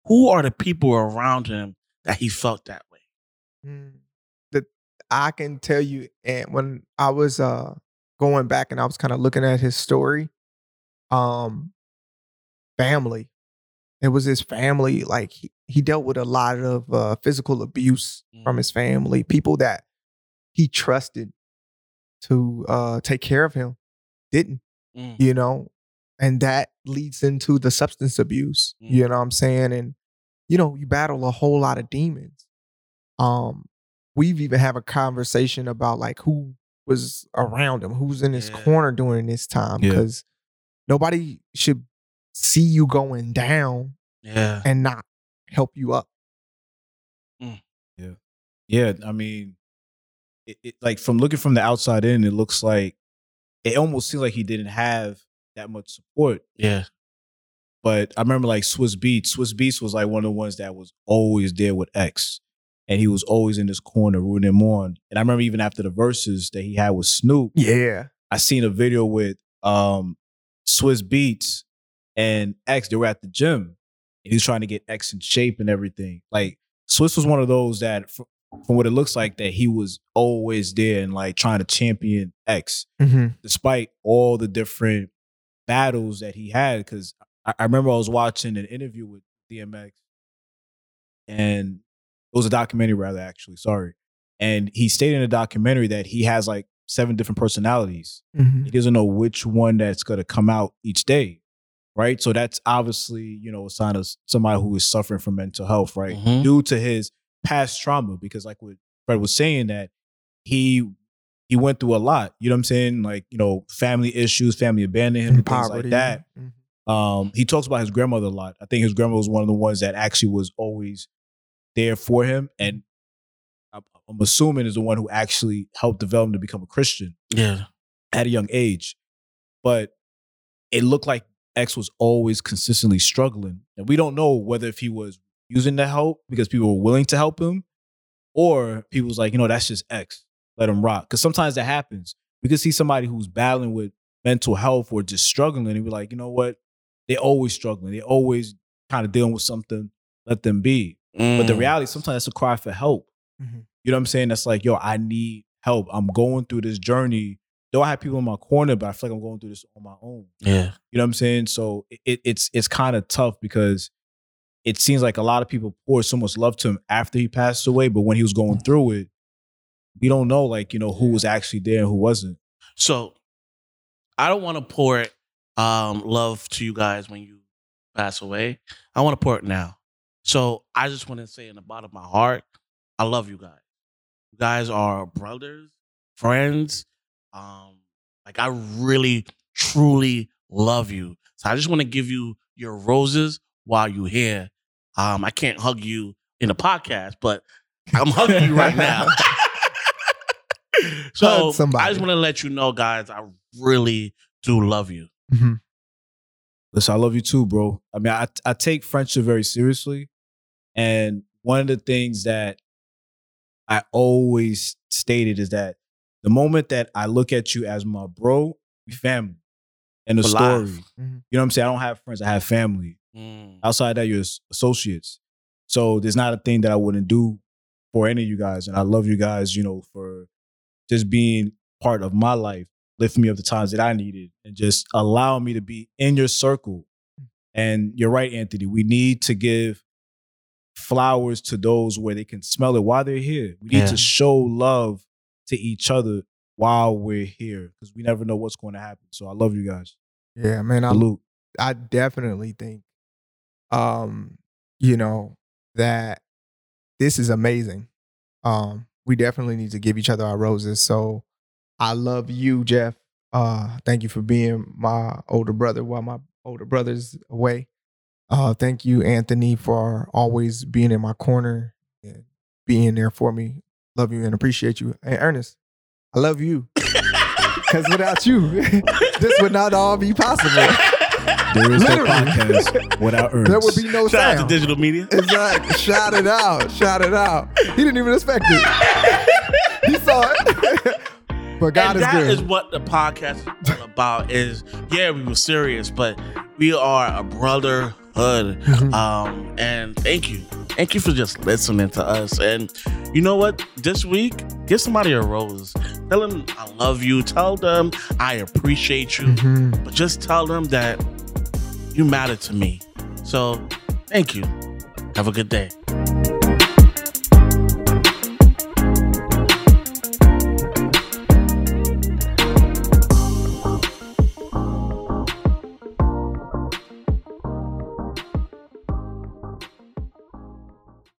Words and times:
who 0.05 0.27
are 0.29 0.41
the 0.43 0.51
people 0.51 0.93
around 0.93 1.47
him 1.47 1.75
that 2.03 2.17
he 2.17 2.29
felt 2.29 2.65
that 2.65 2.83
way? 2.91 2.99
Mm. 3.65 3.91
The 4.51 4.65
I 5.09 5.31
can 5.31 5.59
tell 5.59 5.81
you, 5.81 6.09
and 6.23 6.53
when 6.53 6.83
I 6.97 7.09
was 7.09 7.39
uh 7.39 7.75
going 8.19 8.47
back 8.47 8.71
and 8.71 8.79
I 8.79 8.85
was 8.85 8.97
kind 8.97 9.11
of 9.13 9.19
looking 9.19 9.43
at 9.43 9.59
his 9.59 9.75
story, 9.75 10.29
um, 11.11 11.73
family. 12.77 13.29
It 14.01 14.09
was 14.09 14.25
his 14.25 14.41
family. 14.41 15.03
Like 15.03 15.31
he, 15.31 15.51
he 15.67 15.81
dealt 15.81 16.03
with 16.05 16.17
a 16.17 16.25
lot 16.25 16.59
of 16.59 16.91
uh, 16.93 17.15
physical 17.23 17.61
abuse 17.61 18.23
from 18.43 18.55
Mhm. 18.55 18.57
his 18.57 18.71
family, 18.71 19.23
people 19.23 19.55
that 19.57 19.85
he 20.53 20.67
trusted 20.67 21.31
to 22.23 22.65
uh 22.67 23.01
take 23.01 23.21
care 23.21 23.43
of 23.45 23.53
him 23.53 23.75
didn't, 24.31 24.61
Mm. 24.97 25.15
you 25.19 25.33
know, 25.33 25.71
and 26.19 26.39
that 26.41 26.69
leads 26.85 27.23
into 27.23 27.57
the 27.59 27.71
substance 27.71 28.19
abuse. 28.19 28.75
Mm. 28.83 28.91
You 28.91 29.03
know 29.07 29.15
what 29.15 29.21
I'm 29.23 29.31
saying? 29.31 29.73
And 29.73 29.95
you 30.49 30.57
know, 30.57 30.75
you 30.75 30.85
battle 30.85 31.25
a 31.27 31.31
whole 31.31 31.59
lot 31.59 31.77
of 31.79 31.89
demons. 31.89 32.45
Um, 33.17 33.65
we've 34.15 34.39
even 34.41 34.59
have 34.59 34.75
a 34.75 34.81
conversation 34.81 35.67
about 35.67 35.97
like 35.99 36.19
who 36.19 36.53
was 36.85 37.27
around 37.35 37.83
him, 37.83 37.93
who's 37.93 38.21
in 38.21 38.33
his 38.33 38.49
Yeah. 38.49 38.61
corner 38.63 38.91
during 38.91 39.25
this 39.25 39.47
time, 39.47 39.81
Yeah. 39.81 39.89
because 39.89 40.25
nobody 40.87 41.39
should 41.55 41.85
see 42.33 42.61
you 42.61 42.85
going 42.85 43.31
down 43.33 43.95
Yeah. 44.21 44.61
and 44.65 44.83
not 44.83 45.05
help 45.49 45.71
you 45.75 45.93
up. 45.93 46.07
Yeah, 47.39 48.13
Yeah. 48.67 48.93
I 49.05 49.11
mean, 49.11 49.55
it, 50.45 50.57
it, 50.63 50.75
like 50.81 50.99
from 50.99 51.17
looking 51.17 51.39
from 51.39 51.53
the 51.53 51.61
outside 51.61 52.03
in, 52.05 52.23
it 52.23 52.33
looks 52.33 52.63
like 52.63 52.95
it 53.63 53.77
almost 53.77 54.09
seems 54.09 54.21
like 54.21 54.33
he 54.33 54.43
didn't 54.43 54.67
have 54.67 55.19
that 55.55 55.69
much 55.69 55.89
support. 55.89 56.41
Yeah. 56.57 56.83
But 57.83 58.13
I 58.17 58.21
remember 58.21 58.47
like 58.47 58.63
Swizz 58.63 58.95
Beatz. 58.95 59.35
Swizz 59.35 59.53
Beatz 59.53 59.81
was 59.81 59.93
like 59.93 60.07
one 60.07 60.19
of 60.19 60.29
the 60.29 60.31
ones 60.31 60.57
that 60.57 60.73
was 60.75 60.93
always 61.05 61.51
there 61.53 61.75
with 61.75 61.89
X, 61.93 62.39
and 62.87 62.99
he 62.99 63.07
was 63.07 63.23
always 63.23 63.57
in 63.57 63.67
this 63.67 63.79
corner 63.81 64.21
rooting 64.21 64.47
him 64.49 64.61
on. 64.61 64.95
And 65.11 65.17
I 65.17 65.21
remember 65.21 65.41
even 65.41 65.59
after 65.61 65.83
the 65.83 65.91
Verzuz 65.91 66.51
that 66.51 66.61
he 66.61 66.75
had 66.75 66.91
with 66.91 67.07
Snoop, 67.07 67.51
Yeah. 67.55 68.05
I 68.31 68.37
seen 68.37 68.63
a 68.63 68.69
video 68.69 69.05
with 69.05 69.37
um 69.63 70.17
Swizz 70.67 71.01
Beatz 71.03 71.63
and 72.15 72.55
X. 72.67 72.87
They 72.87 72.95
were 72.95 73.05
at 73.05 73.21
the 73.21 73.27
gym, 73.27 73.75
and 74.23 74.31
he 74.31 74.35
was 74.35 74.43
trying 74.43 74.61
to 74.61 74.67
get 74.67 74.83
X 74.87 75.11
in 75.13 75.19
shape 75.19 75.59
and 75.59 75.69
everything. 75.69 76.21
Like 76.31 76.57
Swizz 76.89 77.17
was 77.17 77.25
one 77.25 77.41
of 77.41 77.47
those 77.49 77.81
that, 77.81 78.09
fr- 78.09 78.23
from 78.65 78.75
what 78.75 78.85
it 78.85 78.91
looks 78.91 79.15
like, 79.15 79.37
that 79.37 79.53
he 79.53 79.67
was 79.67 79.99
always 80.13 80.73
there 80.73 81.03
and 81.03 81.13
like 81.13 81.35
trying 81.35 81.59
to 81.59 81.65
champion 81.65 82.33
X, 82.47 82.85
hmm 82.99 83.27
despite 83.41 83.89
all 84.03 84.37
the 84.37 84.47
different 84.47 85.09
battles 85.67 86.19
that 86.21 86.35
he 86.35 86.49
had. 86.51 86.77
Because 86.79 87.13
I, 87.45 87.53
I 87.59 87.63
remember 87.63 87.89
I 87.91 87.95
was 87.95 88.09
watching 88.09 88.55
an 88.57 88.65
interview 88.65 89.05
with 89.05 89.21
DMX, 89.51 89.91
and 91.27 91.79
it 92.33 92.37
was 92.37 92.45
a 92.45 92.49
documentary, 92.49 92.93
rather 92.95 93.19
actually. 93.19 93.57
Sorry, 93.57 93.93
and 94.39 94.69
he 94.73 94.89
stated 94.89 95.15
in 95.15 95.21
the 95.21 95.27
documentary 95.27 95.87
that 95.87 96.07
he 96.07 96.23
has 96.23 96.47
like 96.47 96.67
seven 96.85 97.15
different 97.15 97.37
personalities 97.37 98.21
hmm 98.35 98.63
he 98.65 98.69
doesn't 98.69 98.91
know 98.93 99.05
which 99.05 99.45
one 99.45 99.77
that's 99.77 100.03
going 100.03 100.17
to 100.17 100.23
come 100.23 100.49
out 100.49 100.73
each 100.83 101.05
day 101.05 101.39
right 101.95 102.21
so 102.21 102.33
that's 102.33 102.59
obviously 102.65 103.23
you 103.41 103.49
know 103.53 103.65
a 103.65 103.69
sign 103.69 103.95
of 103.95 104.05
somebody 104.25 104.61
who 104.61 104.75
is 104.75 104.87
suffering 104.87 105.19
from 105.19 105.33
mental 105.35 105.65
health 105.65 105.95
right 105.95 106.17
Mhm. 106.17 106.43
due 106.43 106.61
to 106.61 106.77
his 106.77 107.09
past 107.43 107.81
trauma 107.81 108.17
because 108.17 108.45
like 108.45 108.61
what 108.61 108.75
fred 109.05 109.19
was 109.19 109.35
saying 109.35 109.67
that 109.67 109.89
he 110.45 110.87
he 111.49 111.55
went 111.55 111.79
through 111.79 111.95
a 111.95 111.97
lot 111.97 112.33
you 112.39 112.49
know 112.49 112.53
what 112.55 112.59
i'm 112.59 112.63
saying 112.63 113.03
like 113.03 113.25
you 113.29 113.37
know 113.37 113.65
family 113.69 114.15
issues 114.15 114.55
family 114.57 114.83
abandoned 114.83 115.25
him 115.25 115.43
things 115.43 115.69
like 115.69 115.89
that 115.89 116.23
Mhm. 116.37 116.51
um, 116.91 117.31
he 117.35 117.45
talks 117.45 117.67
about 117.67 117.79
his 117.81 117.91
grandmother 117.91 118.25
a 118.25 118.29
lot. 118.29 118.55
I 118.61 118.65
think 118.65 118.83
his 118.83 118.93
grandmother 118.93 119.17
was 119.17 119.29
one 119.29 119.41
of 119.41 119.47
the 119.47 119.53
ones 119.53 119.79
that 119.81 119.95
actually 119.95 120.29
was 120.29 120.51
always 120.57 121.07
there 121.75 121.95
for 121.95 122.25
him, 122.25 122.49
and 122.59 122.83
I'm, 123.71 123.83
I'm 124.09 124.19
assuming 124.21 124.65
is 124.65 124.73
the 124.75 124.81
one 124.81 124.97
who 124.97 125.09
actually 125.09 125.69
helped 125.75 125.99
develop 126.01 126.27
him 126.27 126.33
to 126.33 126.39
become 126.39 126.61
a 126.61 126.65
Christian 126.67 127.15
Yeah. 127.33 127.65
at 128.11 128.25
a 128.27 128.29
young 128.29 128.47
age. 128.51 128.95
But 129.63 129.91
it 130.71 130.83
looked 130.83 131.07
like 131.07 131.23
X 131.55 131.77
was 131.77 131.89
always 131.99 132.41
consistently 132.41 132.99
struggling, 132.99 133.61
and 133.77 133.87
we 133.87 133.95
don't 133.95 134.13
know 134.15 134.33
whether 134.33 134.67
if 134.67 134.79
he 134.79 134.89
was 134.89 135.19
using 135.55 135.75
the 135.75 135.87
help 135.87 136.21
because 136.29 136.47
people 136.47 136.75
were 136.77 136.81
willing 136.83 137.05
to 137.05 137.17
help 137.17 137.39
him, 137.39 137.63
or 138.33 138.83
people 138.91 139.07
was 139.07 139.17
like, 139.17 139.33
you 139.33 139.37
know, 139.39 139.47
that's 139.47 139.67
just 139.67 139.85
X, 139.89 140.25
let 140.57 140.69
him 140.69 140.83
rock. 140.83 141.03
Because 141.09 141.21
sometimes 141.21 141.55
that 141.55 141.63
happens. 141.65 142.15
We 142.41 142.49
could 142.49 142.59
see 142.59 142.71
somebody 142.71 143.07
who's 143.07 143.27
battling 143.27 143.73
with 143.73 143.91
mental 144.25 144.55
health 144.55 144.91
or 144.91 145.03
just 145.03 145.25
struggling, 145.25 145.67
and 145.67 145.83
be 145.83 145.91
like, 145.91 146.11
you 146.11 146.17
know 146.17 146.29
what, 146.29 146.57
they're 147.07 147.17
always 147.17 147.53
struggling, 147.53 147.93
they're 147.93 148.01
always 148.01 148.55
kind 148.89 149.05
of 149.05 149.11
dealing 149.11 149.33
with 149.33 149.41
something. 149.43 149.91
Let 150.25 150.43
them 150.43 150.61
be. 150.61 150.97
But 151.13 151.47
the 151.47 151.53
Mm. 151.53 151.59
reality, 151.59 151.85
sometimes 151.85 152.17
it's 152.17 152.27
a 152.27 152.31
cry 152.31 152.55
for 152.55 152.71
help. 152.71 153.09
Mhm. 153.41 153.65
You 153.83 153.91
know 153.91 153.97
what 153.97 153.99
I'm 153.99 154.05
saying? 154.05 154.29
That's 154.29 154.45
like, 154.45 154.63
yo, 154.63 154.75
I 154.75 154.97
need 154.97 155.43
help. 155.61 155.87
I'm 155.91 156.07
going 156.07 156.45
through 156.45 156.61
this 156.61 156.79
journey. 156.79 157.39
Though 157.71 157.81
I 157.81 157.89
have 157.89 157.99
people 157.99 158.19
in 158.19 158.25
my 158.25 158.35
corner, 158.37 158.75
but 158.75 158.87
I 158.87 158.91
feel 158.93 159.09
like 159.09 159.15
I'm 159.17 159.21
going 159.21 159.39
through 159.39 159.49
this 159.49 159.65
on 159.75 159.83
my 159.83 159.95
own. 160.01 160.27
Yeah. 160.39 160.71
You 160.91 160.97
know 160.97 161.03
what 161.03 161.05
I'm 161.05 161.13
saying? 161.13 161.47
So 161.47 161.85
it, 162.05 162.21
it's 162.23 162.49
it's 162.53 162.67
kind 162.67 162.95
of 162.95 163.07
tough 163.07 163.39
because 163.41 163.89
it 164.65 164.79
seems 164.79 165.01
like 165.01 165.17
a 165.17 165.21
lot 165.23 165.41
of 165.41 165.49
people 165.49 165.75
poured 165.85 166.05
so 166.05 166.17
much 166.17 166.37
love 166.37 166.55
to 166.57 166.69
him 166.69 166.79
after 166.89 167.19
he 167.19 167.27
passed 167.27 167.67
away, 167.67 167.89
but 167.89 168.01
when 168.01 168.17
he 168.17 168.23
was 168.23 168.33
going 168.33 168.59
through 168.59 168.91
it, 168.91 169.07
we 170.01 170.07
don't 170.07 170.27
know 170.27 170.45
like 170.45 170.73
you 170.73 170.79
know 170.79 170.91
who 170.91 171.09
was 171.09 171.25
actually 171.25 171.59
there 171.59 171.79
and 171.79 171.87
who 171.87 171.95
wasn't. 171.95 172.37
So 172.75 173.13
I 174.17 174.29
don't 174.29 174.41
want 174.41 174.57
to 174.57 174.63
pour 174.63 175.05
um 175.57 176.01
love 176.05 176.47
to 176.49 176.65
you 176.65 176.73
guys 176.73 177.09
when 177.09 177.21
you 177.21 177.39
pass 177.95 178.21
away. 178.21 178.59
I 178.95 179.01
want 179.01 179.19
to 179.19 179.23
pour 179.23 179.37
it 179.37 179.43
now. 179.43 179.77
So 180.23 180.63
I 180.73 180.89
just 180.89 181.09
want 181.09 181.19
to 181.19 181.27
say 181.27 181.47
in 181.47 181.55
the 181.55 181.61
bottom 181.61 181.85
of 181.89 181.93
my 181.93 182.03
heart, 182.03 182.43
I 182.97 183.03
love 183.03 183.29
you 183.29 183.37
guys. 183.37 183.59
You 184.31 184.37
guys 184.39 184.69
are 184.69 185.05
brothers, 185.05 185.69
friends. 186.15 186.85
Um, 187.33 187.79
like 188.25 188.39
I 188.39 188.47
really, 188.47 189.25
truly 189.53 190.29
love 190.49 190.91
you. 190.91 191.17
So 191.35 191.49
I 191.49 191.55
just 191.55 191.67
want 191.67 191.81
to 191.81 191.87
give 191.87 192.09
you 192.09 192.35
your 192.55 192.77
roses 192.77 193.39
while 193.65 193.87
you're 193.87 194.07
here. 194.07 194.49
Um, 194.97 195.23
I 195.25 195.31
can't 195.31 195.59
hug 195.59 195.83
you 195.83 196.13
in 196.39 196.49
the 196.49 196.55
podcast, 196.55 197.13
but 197.21 197.43
I'm 197.93 198.07
hugging 198.07 198.43
you 198.49 198.55
right 198.55 198.75
now. 198.75 199.07
so 201.13 201.51
somebody. 201.51 201.83
I 201.83 201.89
just 201.89 201.99
want 201.99 202.09
to 202.11 202.15
let 202.15 202.43
you 202.43 202.49
know, 202.49 202.71
guys, 202.71 203.09
I 203.09 203.23
really 203.59 204.13
do 204.43 204.65
love 204.65 204.91
you. 204.91 205.07
Mhm. 205.33 205.59
Listen, 206.73 206.95
I 206.95 206.97
love 206.97 207.15
you 207.15 207.21
too, 207.21 207.45
bro. 207.45 207.81
I 207.93 207.99
mean, 207.99 208.13
I 208.13 208.27
I 208.45 208.53
take 208.53 208.83
friendship 208.83 209.23
very 209.23 209.43
seriously, 209.43 210.09
and 210.75 211.23
one 211.43 211.59
of 211.61 211.67
the 211.67 211.77
things 211.77 212.23
that 212.23 212.59
I 213.67 213.83
always 213.91 214.75
stated 214.89 215.39
is 215.39 215.49
that 215.49 215.77
the 216.23 216.29
moment 216.29 216.69
that 216.69 216.89
I 216.95 217.05
look 217.05 217.31
at 217.31 217.53
you 217.55 217.65
as 217.65 217.85
my 217.85 218.07
bro, 218.07 218.57
we 218.87 218.93
family. 218.93 219.35
And 220.05 220.17
the 220.17 220.23
For 220.23 220.29
story, 220.29 220.65
life. 220.65 220.79
you 220.97 221.03
know 221.05 221.21
what 221.31 221.41
I'm 221.43 221.51
saying? 221.51 221.67
I 221.67 221.71
don't 221.71 221.79
have 221.81 221.99
friends, 222.01 222.21
I 222.21 222.25
have 222.27 222.43
family. 222.43 222.97
Mm. 223.15 223.59
Outside 223.63 223.97
that, 223.97 224.07
you're 224.07 224.23
associates. 224.51 225.19
So 225.67 225.99
there's 225.99 226.15
not 226.15 226.33
a 226.33 226.37
thing 226.37 226.61
that 226.61 226.71
I 226.71 226.75
wouldn't 226.75 227.07
do 227.07 227.39
for 227.93 228.07
any 228.07 228.23
of 228.23 228.29
you 228.29 228.37
guys. 228.37 228.67
And 228.67 228.75
I 228.77 228.81
love 228.81 229.05
you 229.07 229.17
guys, 229.17 229.55
you 229.55 229.63
know, 229.63 229.83
for 229.93 230.27
just 230.89 231.09
being 231.09 231.51
part 231.81 232.01
of 232.03 232.13
my 232.13 232.33
life, 232.33 232.67
lifting 232.99 233.21
me 233.23 233.29
up 233.29 233.37
the 233.37 233.43
times 233.43 233.71
that 233.71 233.79
I 233.79 233.93
needed, 233.93 234.31
and 234.45 234.55
just 234.55 234.87
allowing 234.93 235.43
me 235.43 235.53
to 235.53 235.61
be 235.61 235.89
in 235.97 236.15
your 236.17 236.27
circle. 236.27 236.85
And 237.53 237.91
you're 237.95 238.09
right, 238.09 238.33
Anthony. 238.33 238.65
We 238.65 238.83
need 238.83 239.21
to 239.23 239.35
give 239.35 239.83
flowers 240.75 241.39
to 241.41 241.57
those 241.57 241.99
where 241.99 242.15
they 242.15 242.25
can 242.25 242.41
smell 242.41 242.75
it 242.75 242.83
while 242.83 243.03
they're 243.03 243.17
here. 243.17 243.55
We 243.61 243.69
need 243.69 243.77
Yeah. 243.79 243.85
to 243.87 243.97
show 243.97 244.35
love 244.35 245.05
to 245.47 245.55
each 245.55 245.91
other 245.91 246.23
while 246.55 246.97
we're 246.97 247.25
here 247.25 247.73
because 247.79 247.93
we 247.95 248.03
never 248.03 248.25
know 248.25 248.35
what's 248.35 248.55
going 248.55 248.73
to 248.73 248.79
happen. 248.79 249.05
So 249.11 249.27
I 249.27 249.33
love 249.33 249.55
you 249.55 249.65
guys. 249.67 249.95
Yeah, 250.35 250.61
man. 250.63 250.83
I'm, 250.83 250.93
Salute. 250.95 251.19
I 251.59 251.73
definitely 251.73 252.53
think, 252.57 252.81
um, 253.73 254.37
you 254.79 254.95
know, 254.95 255.35
that 255.75 256.21
this 256.99 257.17
is 257.17 257.29
amazing. 257.29 257.87
Um, 258.43 258.85
we 259.05 259.15
definitely 259.15 259.55
need 259.57 259.71
to 259.71 259.79
give 259.79 259.97
each 259.97 260.09
other 260.09 260.25
our 260.25 260.37
roses. 260.37 260.79
So 260.79 261.23
I 261.79 261.93
love 261.93 262.29
you, 262.29 262.63
Jeff. 262.63 262.95
Uh, 263.33 263.79
thank 263.83 264.03
you 264.03 264.09
for 264.09 264.21
being 264.21 264.71
my 264.77 265.19
older 265.27 265.53
brother 265.53 265.83
while 265.83 266.03
my 266.03 266.19
older 266.45 266.65
brother's 266.65 267.17
away. 267.29 267.67
Uh, 268.29 268.53
thank 268.53 268.85
you, 268.85 269.01
Anthony, 269.01 269.55
for 269.55 270.07
always 270.13 270.65
being 270.65 270.91
in 270.91 271.01
my 271.01 271.13
corner 271.13 271.73
and 272.03 272.25
being 272.67 272.95
there 272.95 273.11
for 273.11 273.31
me. 273.31 273.63
Love 273.95 274.13
you 274.13 274.23
and 274.23 274.33
appreciate 274.33 274.79
you. 274.79 274.95
And 275.01 275.17
Ernest, 275.19 275.57
I 276.13 276.19
love 276.19 276.39
you. 276.41 276.67
Because 277.55 277.89
without 277.89 278.23
you, 278.27 278.49
this 279.19 279.33
would 279.41 279.51
not 279.51 279.73
all 279.73 279.97
be 279.97 280.13
possible. 280.13 280.67
There 281.53 281.71
is 281.71 281.83
no 281.83 282.05
podcast 282.05 282.99
without 282.99 283.33
Ernest. 283.33 283.51
There 283.51 283.59
would 283.59 283.75
be 283.75 283.83
no 283.91 284.07
Shout 284.07 284.37
out 284.39 284.49
to 284.49 284.53
digital 284.53 284.75
media. 284.75 285.07
Exactly. 285.11 285.73
Shout 285.77 286.13
it 286.13 286.25
out. 286.27 286.71
Shout 286.71 287.01
it 287.01 287.13
out. 287.13 287.47
He 287.59 287.83
didn't 287.83 287.97
even 287.97 288.13
expect 288.13 288.45
it. 288.47 289.85
he 289.85 289.95
saw 289.99 290.23
it. 290.25 291.01
but 291.59 291.73
God 291.73 291.95
and 291.95 291.97
is 291.97 292.01
that 292.01 292.13
good. 292.13 292.29
is 292.29 292.41
what 292.41 292.71
the 292.71 292.79
podcast 292.79 293.37
is 293.61 293.79
all 293.79 293.85
about. 293.85 294.31
Is 294.31 294.63
yeah, 294.91 295.11
we 295.11 295.23
were 295.23 295.35
serious, 295.35 295.89
but 295.89 296.19
we 296.57 296.73
are 296.73 297.15
a 297.19 297.23
Mhm. 298.15 298.93
Um, 298.93 299.55
and 299.57 299.95
thank 299.97 300.29
you, 300.29 300.39
thank 300.69 300.93
you 300.93 300.99
for 300.99 301.11
just 301.11 301.43
listening 301.45 301.89
to 301.91 302.03
us. 302.05 302.39
And 302.39 302.71
you 303.13 303.21
know 303.21 303.35
what? 303.35 303.63
This 303.77 304.05
week, 304.05 304.33
give 304.67 304.79
somebody 304.81 305.13
a 305.13 305.21
rose. 305.21 305.73
Tell 306.09 306.27
them 306.27 306.45
I 306.57 306.69
love 306.73 307.01
you. 307.03 307.23
Tell 307.23 307.55
them 307.57 307.91
I 308.19 308.35
appreciate 308.35 309.17
you. 309.17 309.25
Mhm. 309.27 309.83
But 309.83 309.93
just 309.93 310.21
tell 310.21 310.45
them 310.45 310.65
that 310.65 311.03
you 311.93 312.05
matter 312.05 312.35
to 312.35 312.53
me. 312.53 312.81
So, 313.23 313.59
thank 314.07 314.35
you. 314.35 314.43
Have 315.15 315.27
a 315.27 315.31
good 315.31 315.49
day. 315.49 315.69